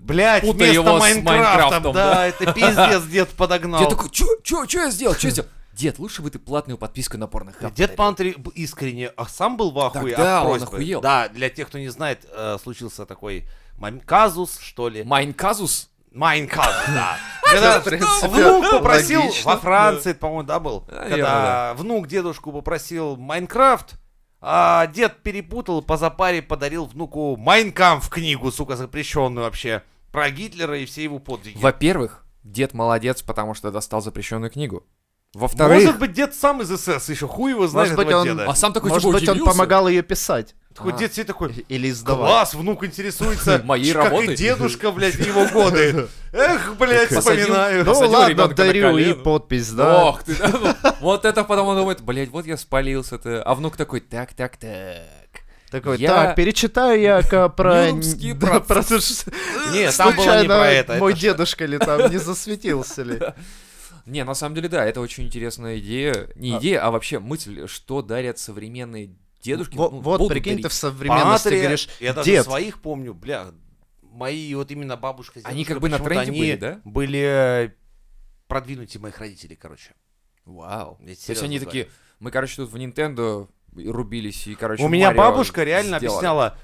[0.00, 2.26] Блять, вместо его с Майнкрафта, Майнкрафтом, да, да.
[2.26, 3.80] это пиздец дед подогнал.
[3.82, 5.48] я такой, чё, чё, чё я сделал, чё я сделал?
[5.72, 8.34] Дед, лучше бы ты платную подписку на порнохаб Дед подарил».
[8.34, 10.76] Пантри искренне а сам был в ахуе да, от он просьбы.
[10.76, 11.00] охуел.
[11.00, 15.02] Да, для тех, кто не знает, э, случился такой мом- казус, что ли.
[15.02, 15.90] Майн казус?
[16.12, 17.16] Майн казус, да.
[17.42, 19.50] Когда В принципе, внук попросил, логично.
[19.50, 20.84] во Франции, по-моему, да, был?
[20.88, 23.94] Наверно, Когда внук дедушку попросил Майнкрафт,
[24.46, 30.84] а дед перепутал, по запаре подарил внуку Майнкамф книгу, сука, запрещенную вообще, про Гитлера и
[30.84, 31.56] все его подвиги.
[31.58, 34.84] Во-первых, дед молодец, потому что достал запрещенную книгу.
[35.32, 38.26] Во-вторых, Может быть, дед сам из СС еще, хуй его знает Может быть, этого он-
[38.26, 38.44] деда.
[38.50, 39.52] а сам такой Может типа быть, он удивился.
[39.52, 40.54] помогал ее писать.
[40.74, 40.96] Такой А.
[40.96, 42.28] дед все такой, Или издавать.
[42.28, 44.34] класс, внук интересуется, Моей как работой.
[44.34, 46.08] и дедушка, блядь, его годы.
[46.32, 47.84] Эх, блядь, Посадил- вспоминаю.
[47.84, 50.04] Ну ладно, дарю и подпись, да.
[50.04, 50.34] Ох ты,
[51.00, 53.42] вот это потом он думает, блядь, вот я спалился-то.
[53.44, 54.72] А внук такой, так, так, так.
[55.70, 57.92] Такой, Я- так, перечитаю я ка- про...
[57.92, 58.82] Да, про-
[59.72, 60.94] Нет, там было не Случайно про это.
[60.96, 63.20] мой это дедушка ли там не засветился ли?
[64.06, 66.28] Не, на самом деле, да, это очень интересная идея.
[66.36, 69.10] Не А- идея, а вообще мысль, что дарят современные
[69.44, 69.76] дедушки.
[69.76, 73.52] Во- ну, Вот, прикинь, ты в современности Патрия, говоришь, я даже дед, своих помню, бля,
[74.02, 76.80] мои вот именно бабушка с Они как бы на тренде были, да?
[76.84, 77.70] были э,
[78.48, 79.92] продвинутее моих родителей, короче.
[80.44, 80.96] Вау.
[80.96, 81.64] То есть они говорю.
[81.66, 86.06] такие, мы, короче, тут в Nintendo рубились и, короче, У меня Марио бабушка реально сделали.
[86.16, 86.58] объясняла,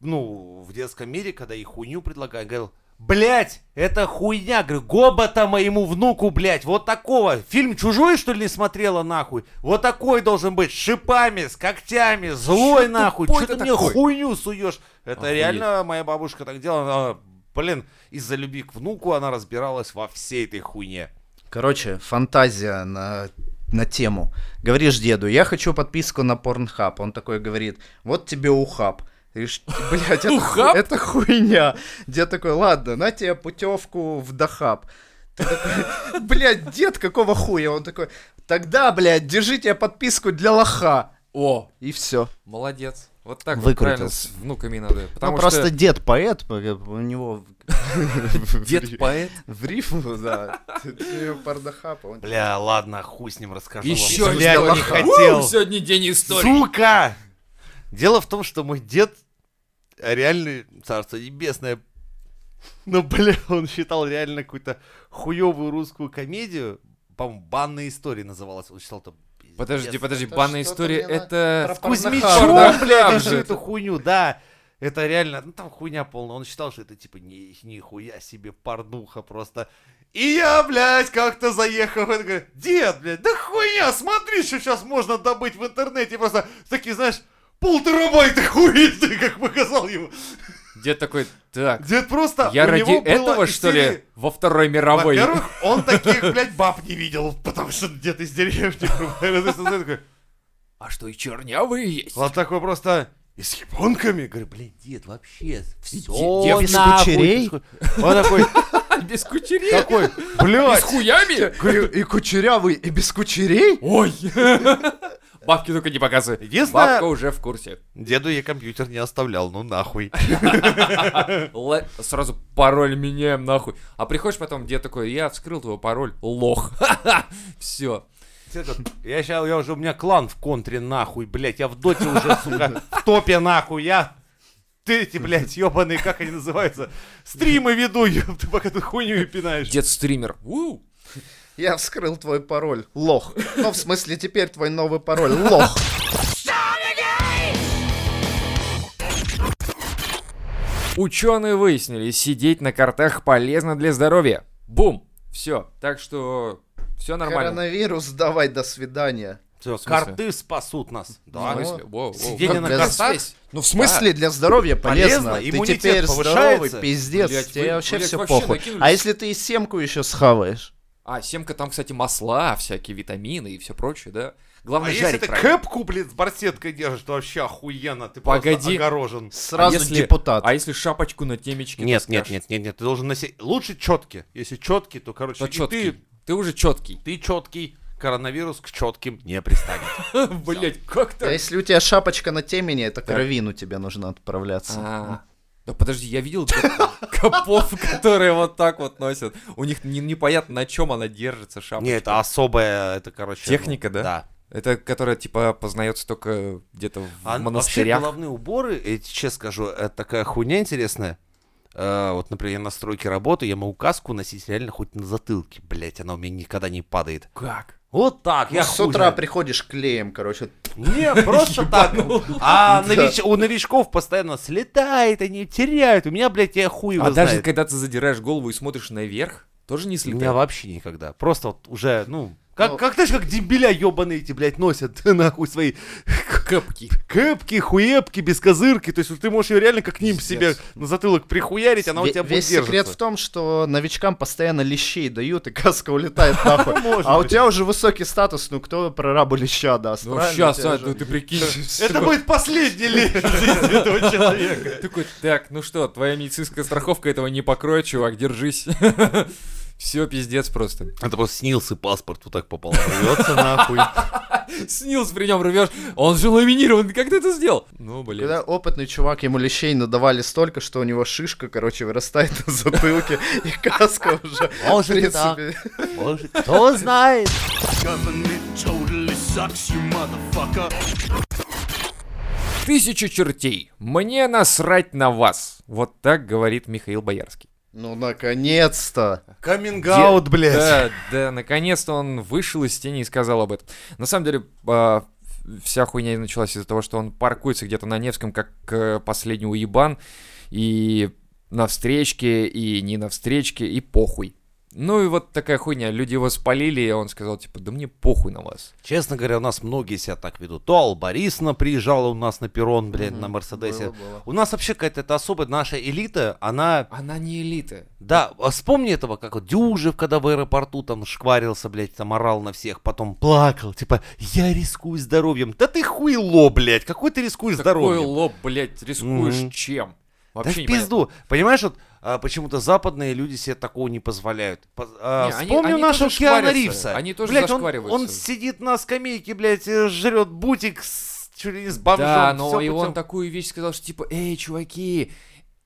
[0.00, 5.86] ну, в детском мире, когда ей хуйню предлагают, говорил, блять, это хуйня, говорю, гобота моему
[5.86, 7.38] внуку, блять, вот такого.
[7.48, 9.44] Фильм «Чужой», что ли, не смотрела, нахуй?
[9.62, 13.26] Вот такой должен быть, с шипами, с когтями, злой, Чё нахуй.
[13.26, 14.80] Что ты ты мне хуйню суешь?
[15.04, 15.34] Это Охуеть.
[15.36, 16.82] реально моя бабушка так делала.
[17.10, 17.18] Она,
[17.54, 21.10] блин, из-за любви к внуку она разбиралась во всей этой хуйне.
[21.48, 23.28] Короче, фантазия на,
[23.72, 24.32] на тему.
[24.62, 26.98] Говоришь деду, я хочу подписку на Порнхаб.
[27.00, 29.02] Он такой говорит, вот тебе ухаб.
[29.36, 30.76] Ты говоришь, блядь, это, ху- Ухаб?
[30.76, 31.76] это хуйня.
[32.06, 34.86] Дед такой, ладно, на тебе путевку в Дахаб.
[35.34, 37.70] Ты такой, блядь, дед, какого хуя?
[37.70, 38.08] Он такой,
[38.46, 41.10] тогда, блядь, держи тебе подписку для лоха.
[41.34, 42.30] О, И все.
[42.46, 43.10] молодец.
[43.24, 43.76] Вот так вот Выкрутился.
[43.84, 45.08] правильно с внуками надо.
[45.12, 47.44] Потому Ну, просто что дед поэт, у него
[48.66, 49.30] дед поэт.
[49.46, 50.60] в рифму, да.
[52.04, 53.86] Он Бля, ладно, хуй с ним расскажу.
[53.86, 55.42] Блядь, не хотел.
[55.42, 56.40] Сегодня день истории.
[56.40, 57.14] Сука!
[57.92, 59.12] Дело в том, что мой дед
[60.00, 61.80] реально, царство небесное,
[62.84, 64.80] ну, бля, он считал реально какую-то
[65.10, 66.80] хуевую русскую комедию,
[67.16, 69.14] по-моему, «Банная история» называлась, он считал там...
[69.56, 71.78] Подожди, подожди, Это банная история, это...
[71.80, 72.78] Порнохаб, Кузьмичом, да?
[72.78, 74.42] блядь, же эту хуйню, да.
[74.80, 76.36] Это реально, ну там хуйня полная.
[76.36, 79.70] Он считал, что это типа ни, нихуя себе порнуха просто.
[80.12, 85.16] И я, блядь, как-то заехал, и говорю, дед, блядь, да хуйня, смотри, что сейчас можно
[85.16, 86.18] добыть в интернете.
[86.18, 87.22] Просто такие, знаешь,
[87.58, 89.38] полтерабайта хуеты, как
[89.86, 90.10] показал ему.
[90.82, 95.16] Дед такой, так, Дед просто, я ради этого, что ли, во Второй мировой?
[95.16, 98.88] Во-первых, он таких, блядь, баб не видел, потому что дед из деревни.
[100.78, 102.16] А что, и чернявые есть?
[102.16, 103.08] Он такой просто...
[103.36, 104.26] И с японками?
[104.26, 105.98] Говорю, блин, дед, вообще все
[106.60, 107.50] без кучерей?
[107.98, 108.44] Он такой,
[109.02, 109.70] Без кучерей?
[109.70, 110.82] такой, С блядь.
[110.82, 111.94] хуями?
[111.94, 113.78] И, и кучерявый, и без кучерей?
[113.82, 114.12] Ой!
[115.46, 116.38] Бабки только не показывай.
[116.44, 117.78] Единственное- Бабка уже в курсе.
[117.94, 120.10] Деду я компьютер не оставлял, ну нахуй.
[122.00, 123.74] Сразу пароль меняем нахуй.
[123.96, 126.72] А приходишь потом, дед такой, я вскрыл твой пароль, лох.
[127.58, 128.06] Все.
[129.04, 132.36] Я сейчас, я уже, у меня клан в контре нахуй, блядь, я в доте уже,
[132.42, 134.14] сука, в топе нахуй, я...
[134.84, 136.90] Ты эти, блядь, ебаные, как они называются,
[137.24, 139.68] стримы веду, ёб ты, пока ты хуйню пинаешь.
[139.68, 140.36] Дед стример.
[141.56, 142.84] Я вскрыл твой пароль.
[142.94, 143.32] Лох.
[143.56, 145.32] Ну, в смысле, теперь твой новый пароль.
[145.32, 145.76] Лох.
[150.96, 154.44] Ученые выяснили, сидеть на картах полезно для здоровья.
[154.66, 155.06] Бум!
[155.30, 155.68] Все.
[155.80, 156.60] Так что
[156.98, 157.50] все нормально.
[157.50, 159.40] Коронавирус, давай, до свидания.
[159.60, 161.18] Все, карты спасут нас.
[161.26, 161.52] В Да.
[161.54, 161.84] смысле?
[161.84, 162.14] Воу, воу.
[162.14, 163.22] Сидение Как на для картах?
[163.52, 165.32] Ну, в смысле, для здоровья полезно.
[165.32, 166.30] Полезно, Ты иммунитет теперь повышается.
[166.68, 167.30] здоровый, пиздец.
[167.30, 168.58] Блядь, тебе вы- вообще блядь, все вообще похуй.
[168.58, 168.82] накинулись.
[168.82, 170.72] А если ты и семку еще схаваешь?
[171.08, 174.28] А, семка там, кстати, масла, всякие витамины и все прочее, да?
[174.28, 175.58] А Главное, если жарить ты правильно.
[175.58, 178.54] кэпку, блин, с барсеткой держишь, то вообще охуенно, ты Погоди.
[178.56, 179.30] просто огорожен.
[179.30, 180.44] Сразу а если, депутат.
[180.44, 183.40] А если шапочку на темечке Нет, нет, нет, нет, нет, ты должен носить.
[183.40, 184.24] Лучше четкий.
[184.34, 185.92] Если четкий, то, короче, то четкий.
[185.92, 186.96] ты, Ты уже четкий.
[187.04, 189.82] ты четкий, коронавирус к четким не пристанет.
[190.44, 195.22] Блять, как А если у тебя шапочка на темени, это кровину тебе нужно отправляться.
[195.66, 199.34] Да подожди, я видел коп- копов, которые вот так вот носят.
[199.56, 201.84] У них не- непонятно, на чем она держится, шапочка.
[201.84, 203.44] Не, это особая, это, короче...
[203.44, 204.02] Техника, ну, да?
[204.02, 204.28] Да.
[204.48, 208.00] Это которая, типа, познается только где-то в А вообще монастырях.
[208.00, 211.18] головные уборы, я честно скажу, это такая хуйня интересная.
[211.74, 215.60] Э, вот, например, я на стройке работаю, я могу каску носить реально хоть на затылке,
[215.62, 217.28] блять, она у меня никогда не падает.
[217.34, 217.80] Как?
[217.92, 219.16] Вот так, Ну, я с хуй утра знает.
[219.16, 220.50] приходишь клеем, короче.
[220.76, 221.94] Не, просто так.
[222.40, 226.06] А нович- у новичков постоянно слетает, они теряют.
[226.06, 229.46] У меня, блядь, я хуй его А даже когда ты задираешь голову и смотришь наверх,
[229.66, 230.20] тоже не У слетает.
[230.20, 231.12] меня вообще никогда.
[231.14, 232.36] Просто вот уже, ну...
[232.56, 232.76] Как, Ну.
[232.78, 235.74] как, знаешь, как дембеля ебаные эти, блядь, носят нахуй свои
[236.46, 236.90] Капки.
[237.06, 238.92] кэпки, хуепки, без козырки.
[238.92, 242.08] То есть вот ты можешь ее реально как ним себе на затылок прихуярить, она у
[242.08, 246.74] тебя будет Весь секрет в том, что новичкам постоянно лещей дают, и каска улетает нахуй.
[247.04, 250.06] А у тебя уже высокий статус, ну кто прорабу леща даст?
[250.06, 251.42] Ну сейчас, Тебя а, ну ты прикинь.
[251.80, 254.70] Это будет последний жизни этого человека.
[254.80, 258.66] Такой, так, ну что, твоя медицинская страховка этого не покроет, чувак, держись.
[259.78, 260.86] Все, пиздец просто.
[261.02, 262.72] Это просто снился паспорт, вот так попал.
[262.72, 263.78] Рвется нахуй.
[264.68, 265.68] Снилс при нем рвешь.
[265.96, 267.66] Он же ламинирован, как ты это сделал?
[267.78, 268.20] Ну, блин.
[268.20, 273.18] Когда опытный чувак ему лещей надавали столько, что у него шишка, короче, вырастает на затылке,
[273.44, 275.36] и каска уже, Может и так.
[275.36, 275.94] принципе...
[275.96, 277.28] Может, кто знает.
[282.64, 283.70] Тысячу чертей.
[283.78, 285.58] Мне насрать на вас.
[285.66, 287.50] Вот так говорит Михаил Боярский.
[287.78, 289.22] Ну, наконец-то!
[289.42, 290.54] Каминг-аут, блядь.
[290.54, 293.68] Да, да, наконец-то он вышел из тени и сказал об этом.
[293.98, 295.04] На самом деле, а,
[295.62, 299.98] вся хуйня началась из-за того, что он паркуется где-то на Невском, как э, последний уебан,
[300.48, 301.10] и
[301.50, 304.35] на встречке, и не на встречке, и похуй.
[304.78, 305.90] Ну и вот такая хуйня.
[305.90, 308.74] Люди его спалили, и он сказал, типа, да мне похуй на вас.
[308.82, 310.66] Честно говоря, у нас многие себя так ведут.
[310.66, 313.30] То Алла Борисовна приезжала у нас на перрон, блядь, на Мгм.
[313.32, 313.84] Мерседесе.
[313.86, 314.22] Было, было.
[314.26, 316.88] У нас вообще какая-то это особая наша элита, она...
[316.90, 317.86] Она не элита.
[318.00, 322.42] Да, а вспомни этого, как вот Дюжев, когда в аэропорту там шкварился, блядь, там орал
[322.42, 325.54] на всех, потом плакал, типа, я рискую здоровьем.
[325.58, 328.02] Да ты хуйло, блядь, какой ты рискуешь Какой здоровьем?
[328.04, 329.50] лоб, блядь, рискуешь Мгм.
[329.50, 329.94] чем?
[330.34, 330.82] Да Вообще в непонятно.
[330.84, 331.10] пизду.
[331.30, 331.76] Понимаешь, вот
[332.08, 334.60] а, почему-то западные люди себе такого не позволяют.
[334.76, 336.52] По- а, Не, они- вспомним они нашего Киану шкварятся.
[336.62, 336.96] Ривза.
[336.96, 341.62] Они тоже Блядь, он, он сидит на скамейке, блядь, э, жрет бутик с, чуть ли
[341.64, 342.06] не с бомжом.
[342.06, 342.94] Да, но и он путем.
[342.94, 345.10] такую вещь сказал, что типа, эй, чуваки,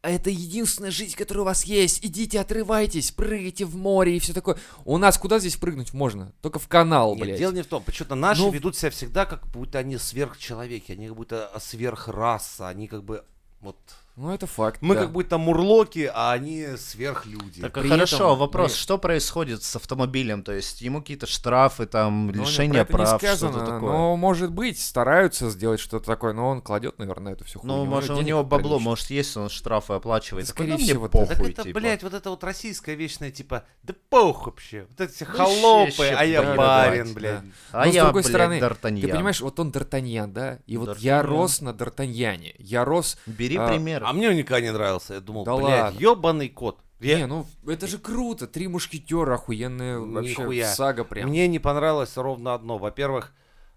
[0.02, 2.02] это единственная жизнь, которая у вас есть.
[2.02, 4.56] Идите, отрывайтесь, прыгайте в море и все такое.
[4.86, 6.32] У нас куда здесь прыгнуть можно?
[6.40, 7.38] Только в канал, Нет, блядь.
[7.38, 7.82] дело не в том.
[7.82, 12.86] Почему-то наши Ну- ведут себя всегда, как будто они сверхчеловеки, они как будто сверхраса, они
[12.86, 13.24] как бы
[13.60, 13.76] вот...
[14.20, 15.00] Ну, это факт, Мы да.
[15.00, 17.62] как будто мурлоки, а они сверхлюди.
[17.62, 20.42] Так а При хорошо, этом вопрос, мы- что происходит с автомобилем?
[20.42, 23.90] То есть ему какие-то штрафы, там, Ну, лишение это прав, сказано, что-то такое?
[23.92, 27.74] Но, может быть, стараются сделать что-то такое, но он кладет, наверное, эту всю хуйню.
[27.76, 28.90] Ну, может, у него бабло, прилично.
[28.90, 30.46] может, есть, он штрафы оплачивает.
[30.48, 31.18] Скорее «Да мне всего, да.
[31.24, 31.80] Так похуй, это, типа.
[31.80, 34.84] блядь, вот это вот российская вечная, типа, да пох вообще.
[34.90, 37.14] Вот эти все Ну, холопы, щепь, а я барин, да.
[37.14, 37.40] блядь.
[37.72, 39.00] А Но, с я, другой блядь, стороны, Д'Артаньян.
[39.00, 40.58] Ты понимаешь, вот он Д'Артаньян, да?
[40.66, 42.54] И вот я рос на Д'Артаньяне.
[42.58, 43.16] Я рос...
[43.24, 44.09] Бери а, пример.
[44.10, 45.14] А мне он никогда не нравился.
[45.14, 45.98] Я думал, Да блядь, ладно.
[46.00, 46.80] ебаный кот.
[46.98, 48.46] Я- Не, ну это же круто.
[48.46, 50.68] Три мушкетера, охуенная вообще Нихуя.
[50.74, 51.28] сага прям.
[51.30, 52.76] Мне не понравилось ровно одно.
[52.76, 53.32] Во-первых,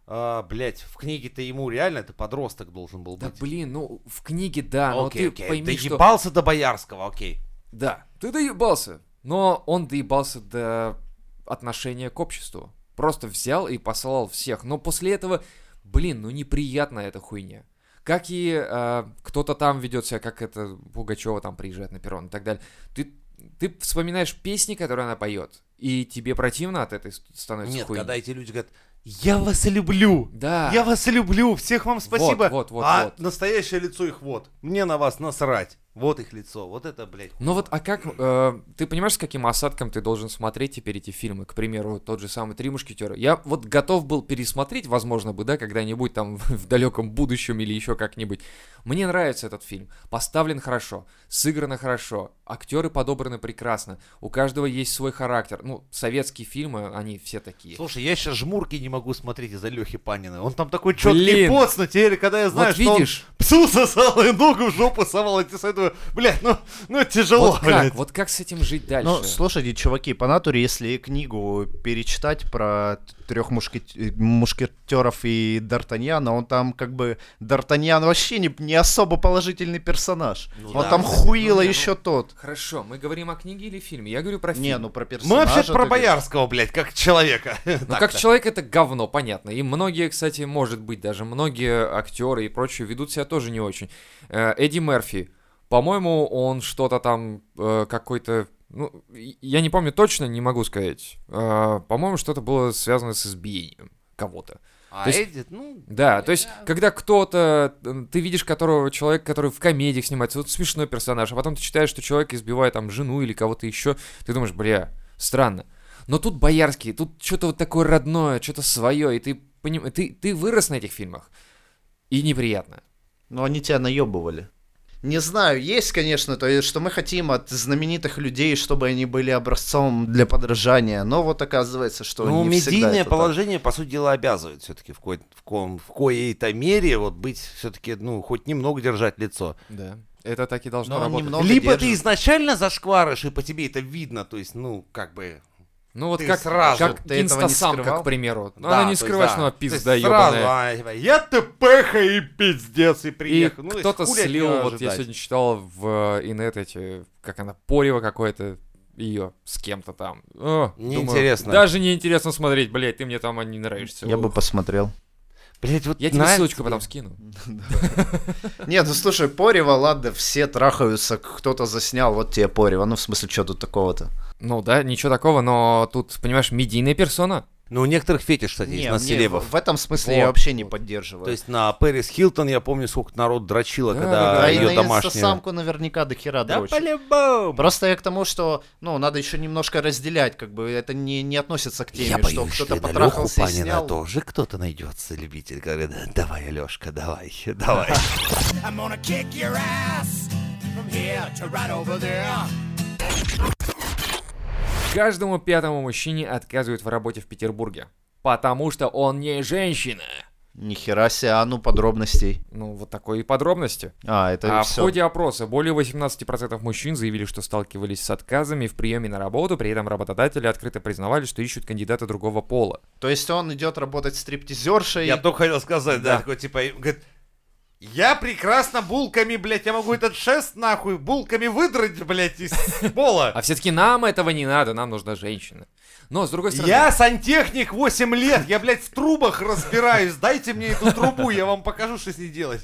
[0.07, 3.39] а, блядь, в книге-то ему реально это подросток должен был Да быть.
[3.39, 5.47] блин, ну в книге да, но окей, ты окей.
[5.47, 5.89] пойми, что...
[5.89, 7.39] Доебался до Боярского, окей.
[7.71, 9.01] Да, ты доебался.
[9.21, 10.97] Но он доебался до
[11.45, 12.73] отношения к обществу.
[12.95, 14.63] Просто взял и послал всех.
[14.65, 15.43] Но после этого,
[15.83, 17.63] блин, ну неприятно эта хуйня.
[18.03, 22.29] Как и э, кто-то там ведет себя, как это Пугачева там приезжает на перрон и
[22.29, 22.61] так далее.
[22.93, 23.13] Ты,
[23.59, 27.99] ты вспоминаешь песни, которые она поет, и тебе противно от этой становится Нет, хуйни.
[27.99, 28.71] когда эти люди говорят,
[29.05, 30.29] я вас люблю.
[30.31, 30.71] Да.
[30.73, 32.47] Я вас люблю, всех вам спасибо.
[32.49, 33.19] вот, вот, а вот.
[33.19, 34.49] настоящее лицо их вот.
[34.61, 35.77] Мне на вас насрать.
[35.95, 36.67] Вот их лицо.
[36.67, 37.31] Вот это, блядь.
[37.39, 41.11] Ну вот, а как, э, ты понимаешь, с каким осадком ты должен смотреть теперь эти
[41.11, 41.45] фильмы?
[41.45, 43.15] К примеру, тот же самый «Три мушкетера».
[43.15, 47.95] Я вот готов был пересмотреть, возможно бы, да, когда-нибудь там в далеком будущем или еще
[47.95, 48.39] как-нибудь.
[48.85, 49.87] Мне нравится этот фильм.
[50.09, 55.59] Поставлен хорошо, сыграно хорошо, актеры подобраны прекрасно, у каждого есть свой характер.
[55.63, 57.75] Ну, советские фильмы, они все такие.
[57.75, 60.41] Слушай, я сейчас жмурки не могу смотреть из-за Лехи Панина.
[60.41, 61.49] Он там такой четкий Блин.
[61.51, 63.25] поц, но теперь, когда я знаю, Вот что видишь?
[63.29, 67.51] он псу сосал и ногу в жопу совал, я тебе советую, блядь, ну, ну тяжело,
[67.51, 67.89] Вот блядь.
[67.89, 69.09] как, вот как с этим жить дальше?
[69.09, 76.73] Ну, слушайте, чуваки, по натуре, если книгу перечитать про трех мушкетеров и Д'Артаньяна, он там
[76.73, 77.17] как бы...
[77.39, 80.49] Д'Артаньян вообще не, не особо положительный персонаж.
[80.59, 80.89] Ну он да.
[80.89, 82.33] там хуило Ну, не, ну, еще тот.
[82.35, 84.11] Хорошо, мы говорим о книге или фильме?
[84.11, 84.63] Я говорю про фильм.
[84.63, 85.49] Не, ну про персонажа...
[85.49, 85.83] Мы вообще про.
[85.93, 87.57] Боярского, блядь, как человека.
[87.93, 89.49] Ну, как человек это говно, понятно.
[89.49, 93.89] И многие, кстати, может быть, даже многие актеры и прочие ведут себя тоже не очень.
[94.29, 95.29] Э, Эдди Мерфи,
[95.73, 98.47] по-моему, он что-то там э, какой-то...
[98.69, 101.17] Ну, я не помню точно, не могу сказать.
[101.29, 104.59] Э, по-моему, что-то было связано с избиением кого-то.
[104.91, 107.73] А То есть- Эдит, ну, Да, то есть, когда кто-то,
[108.11, 111.89] ты видишь которого человек, который в комедиях снимается, вот смешной персонаж, а потом ты читаешь,
[111.89, 115.65] что человек избивает там жену или кого-то еще, ты думаешь, бля, странно.
[116.05, 119.89] Но тут боярский, тут что-то вот такое родное, что-то свое, и ты, поним...
[119.89, 121.31] ты, ты вырос на этих фильмах.
[122.11, 122.83] И неприятно.
[123.29, 124.49] Но они тебя наебывали.
[125.03, 129.31] Не знаю, есть, конечно, то есть, что мы хотим от знаменитых людей, чтобы они были
[129.31, 133.19] образцом для подражания, но вот оказывается, что Ну, не всегда медийное это так.
[133.19, 137.37] положение, по сути дела, обязывает все-таки в, кое- в, ком- в коей-то мере вот быть
[137.57, 139.57] все-таки, ну, хоть немного держать лицо.
[139.69, 139.97] Да.
[140.23, 141.49] Это так и должно Но работать.
[141.49, 141.95] Либо ты держит.
[141.99, 145.41] изначально зашкваришь, и по тебе это видно, то есть, ну, как бы...
[145.93, 148.01] Ну вот Ты как, сразу- как Ты этого не инстасамка, скрывал?
[148.01, 148.53] к примеру.
[148.55, 149.33] Ну, да, она не то есть, скрывает, да.
[149.33, 150.43] что она пизда сразу, ебаная.
[150.45, 153.63] а, типа, я ТПХ и пиздец, и И приехал.
[153.63, 154.93] Ну, то есть кто-то слил, вот я ожидать?
[154.95, 158.57] сегодня читал в э, инет эти, как она, Порева какое-то,
[158.95, 160.21] ее с кем-то там.
[160.35, 161.51] О, думаю, Неинтересно.
[161.51, 164.05] даже неинтересно смотреть, блядь, ты мне там не нравишься.
[164.07, 164.33] Я бы Ух.
[164.33, 164.91] посмотрел.
[165.63, 166.63] Блять, вот Я тебе нравится ссылочку тебе?
[166.65, 167.15] потом скину.
[168.67, 173.29] Нет, ну слушай, Порева, ладно, все трахаются, кто-то заснял, вот тебе Порева, ну в смысле,
[173.29, 174.09] что тут такого-то?
[174.39, 177.45] Ну да, ничего такого, но тут, понимаешь, медийная персона.
[177.73, 179.49] Ну, у некоторых фетиш, кстати, есть Не, на мне селебов.
[179.49, 181.25] в, этом смысле Вот, я вообще не поддерживаю.
[181.25, 184.69] То есть на Пэрис Хилтон, я помню, сколько народ дрочило, Да, когда да, да, ее
[184.69, 185.09] на домашнюю...
[185.09, 187.55] инстасамку наверняка до хера Да по-любому!
[187.55, 191.35] Просто я к тому, что, ну, надо еще немножко разделять, как бы, это не, не
[191.37, 193.87] относится к теме, Я что боюсь, что кто-то на потрахался и Панина снял.
[193.87, 195.59] тоже кто-то найдется, любитель.
[195.59, 197.89] Говорит, давай, Алешка, давай, давай.
[198.63, 200.29] I'm gonna kick your ass
[200.75, 203.72] from here to right over there.
[204.93, 207.87] Каждому пятому мужчине отказывают в работе в Петербурге.
[208.21, 210.03] Потому что он не женщина.
[210.53, 212.41] Нихера себе, а ну подробностей.
[212.51, 213.91] Ну, вот такой и подробности.
[214.05, 214.83] А, это А в все.
[214.83, 219.71] ходе опроса более 18% мужчин заявили, что сталкивались с отказами в приеме на работу, при
[219.71, 222.81] этом работодатели открыто признавали, что ищут кандидата другого пола.
[222.99, 225.07] То есть он идет работать стриптизершей.
[225.07, 226.17] Я только хотел сказать, да, Да.
[226.19, 227.03] такой, типа, говорит,
[227.91, 232.53] я прекрасно булками, блядь, я могу этот шест, нахуй, булками выдрать, блядь, из
[232.95, 233.31] пола.
[233.35, 235.67] А все-таки нам этого не надо, нам нужна женщина.
[236.09, 236.69] Но, с другой стороны...
[236.69, 241.61] Я сантехник 8 лет, я, блядь, в трубах разбираюсь, дайте мне эту трубу, я вам
[241.61, 242.61] покажу, что с ней делать.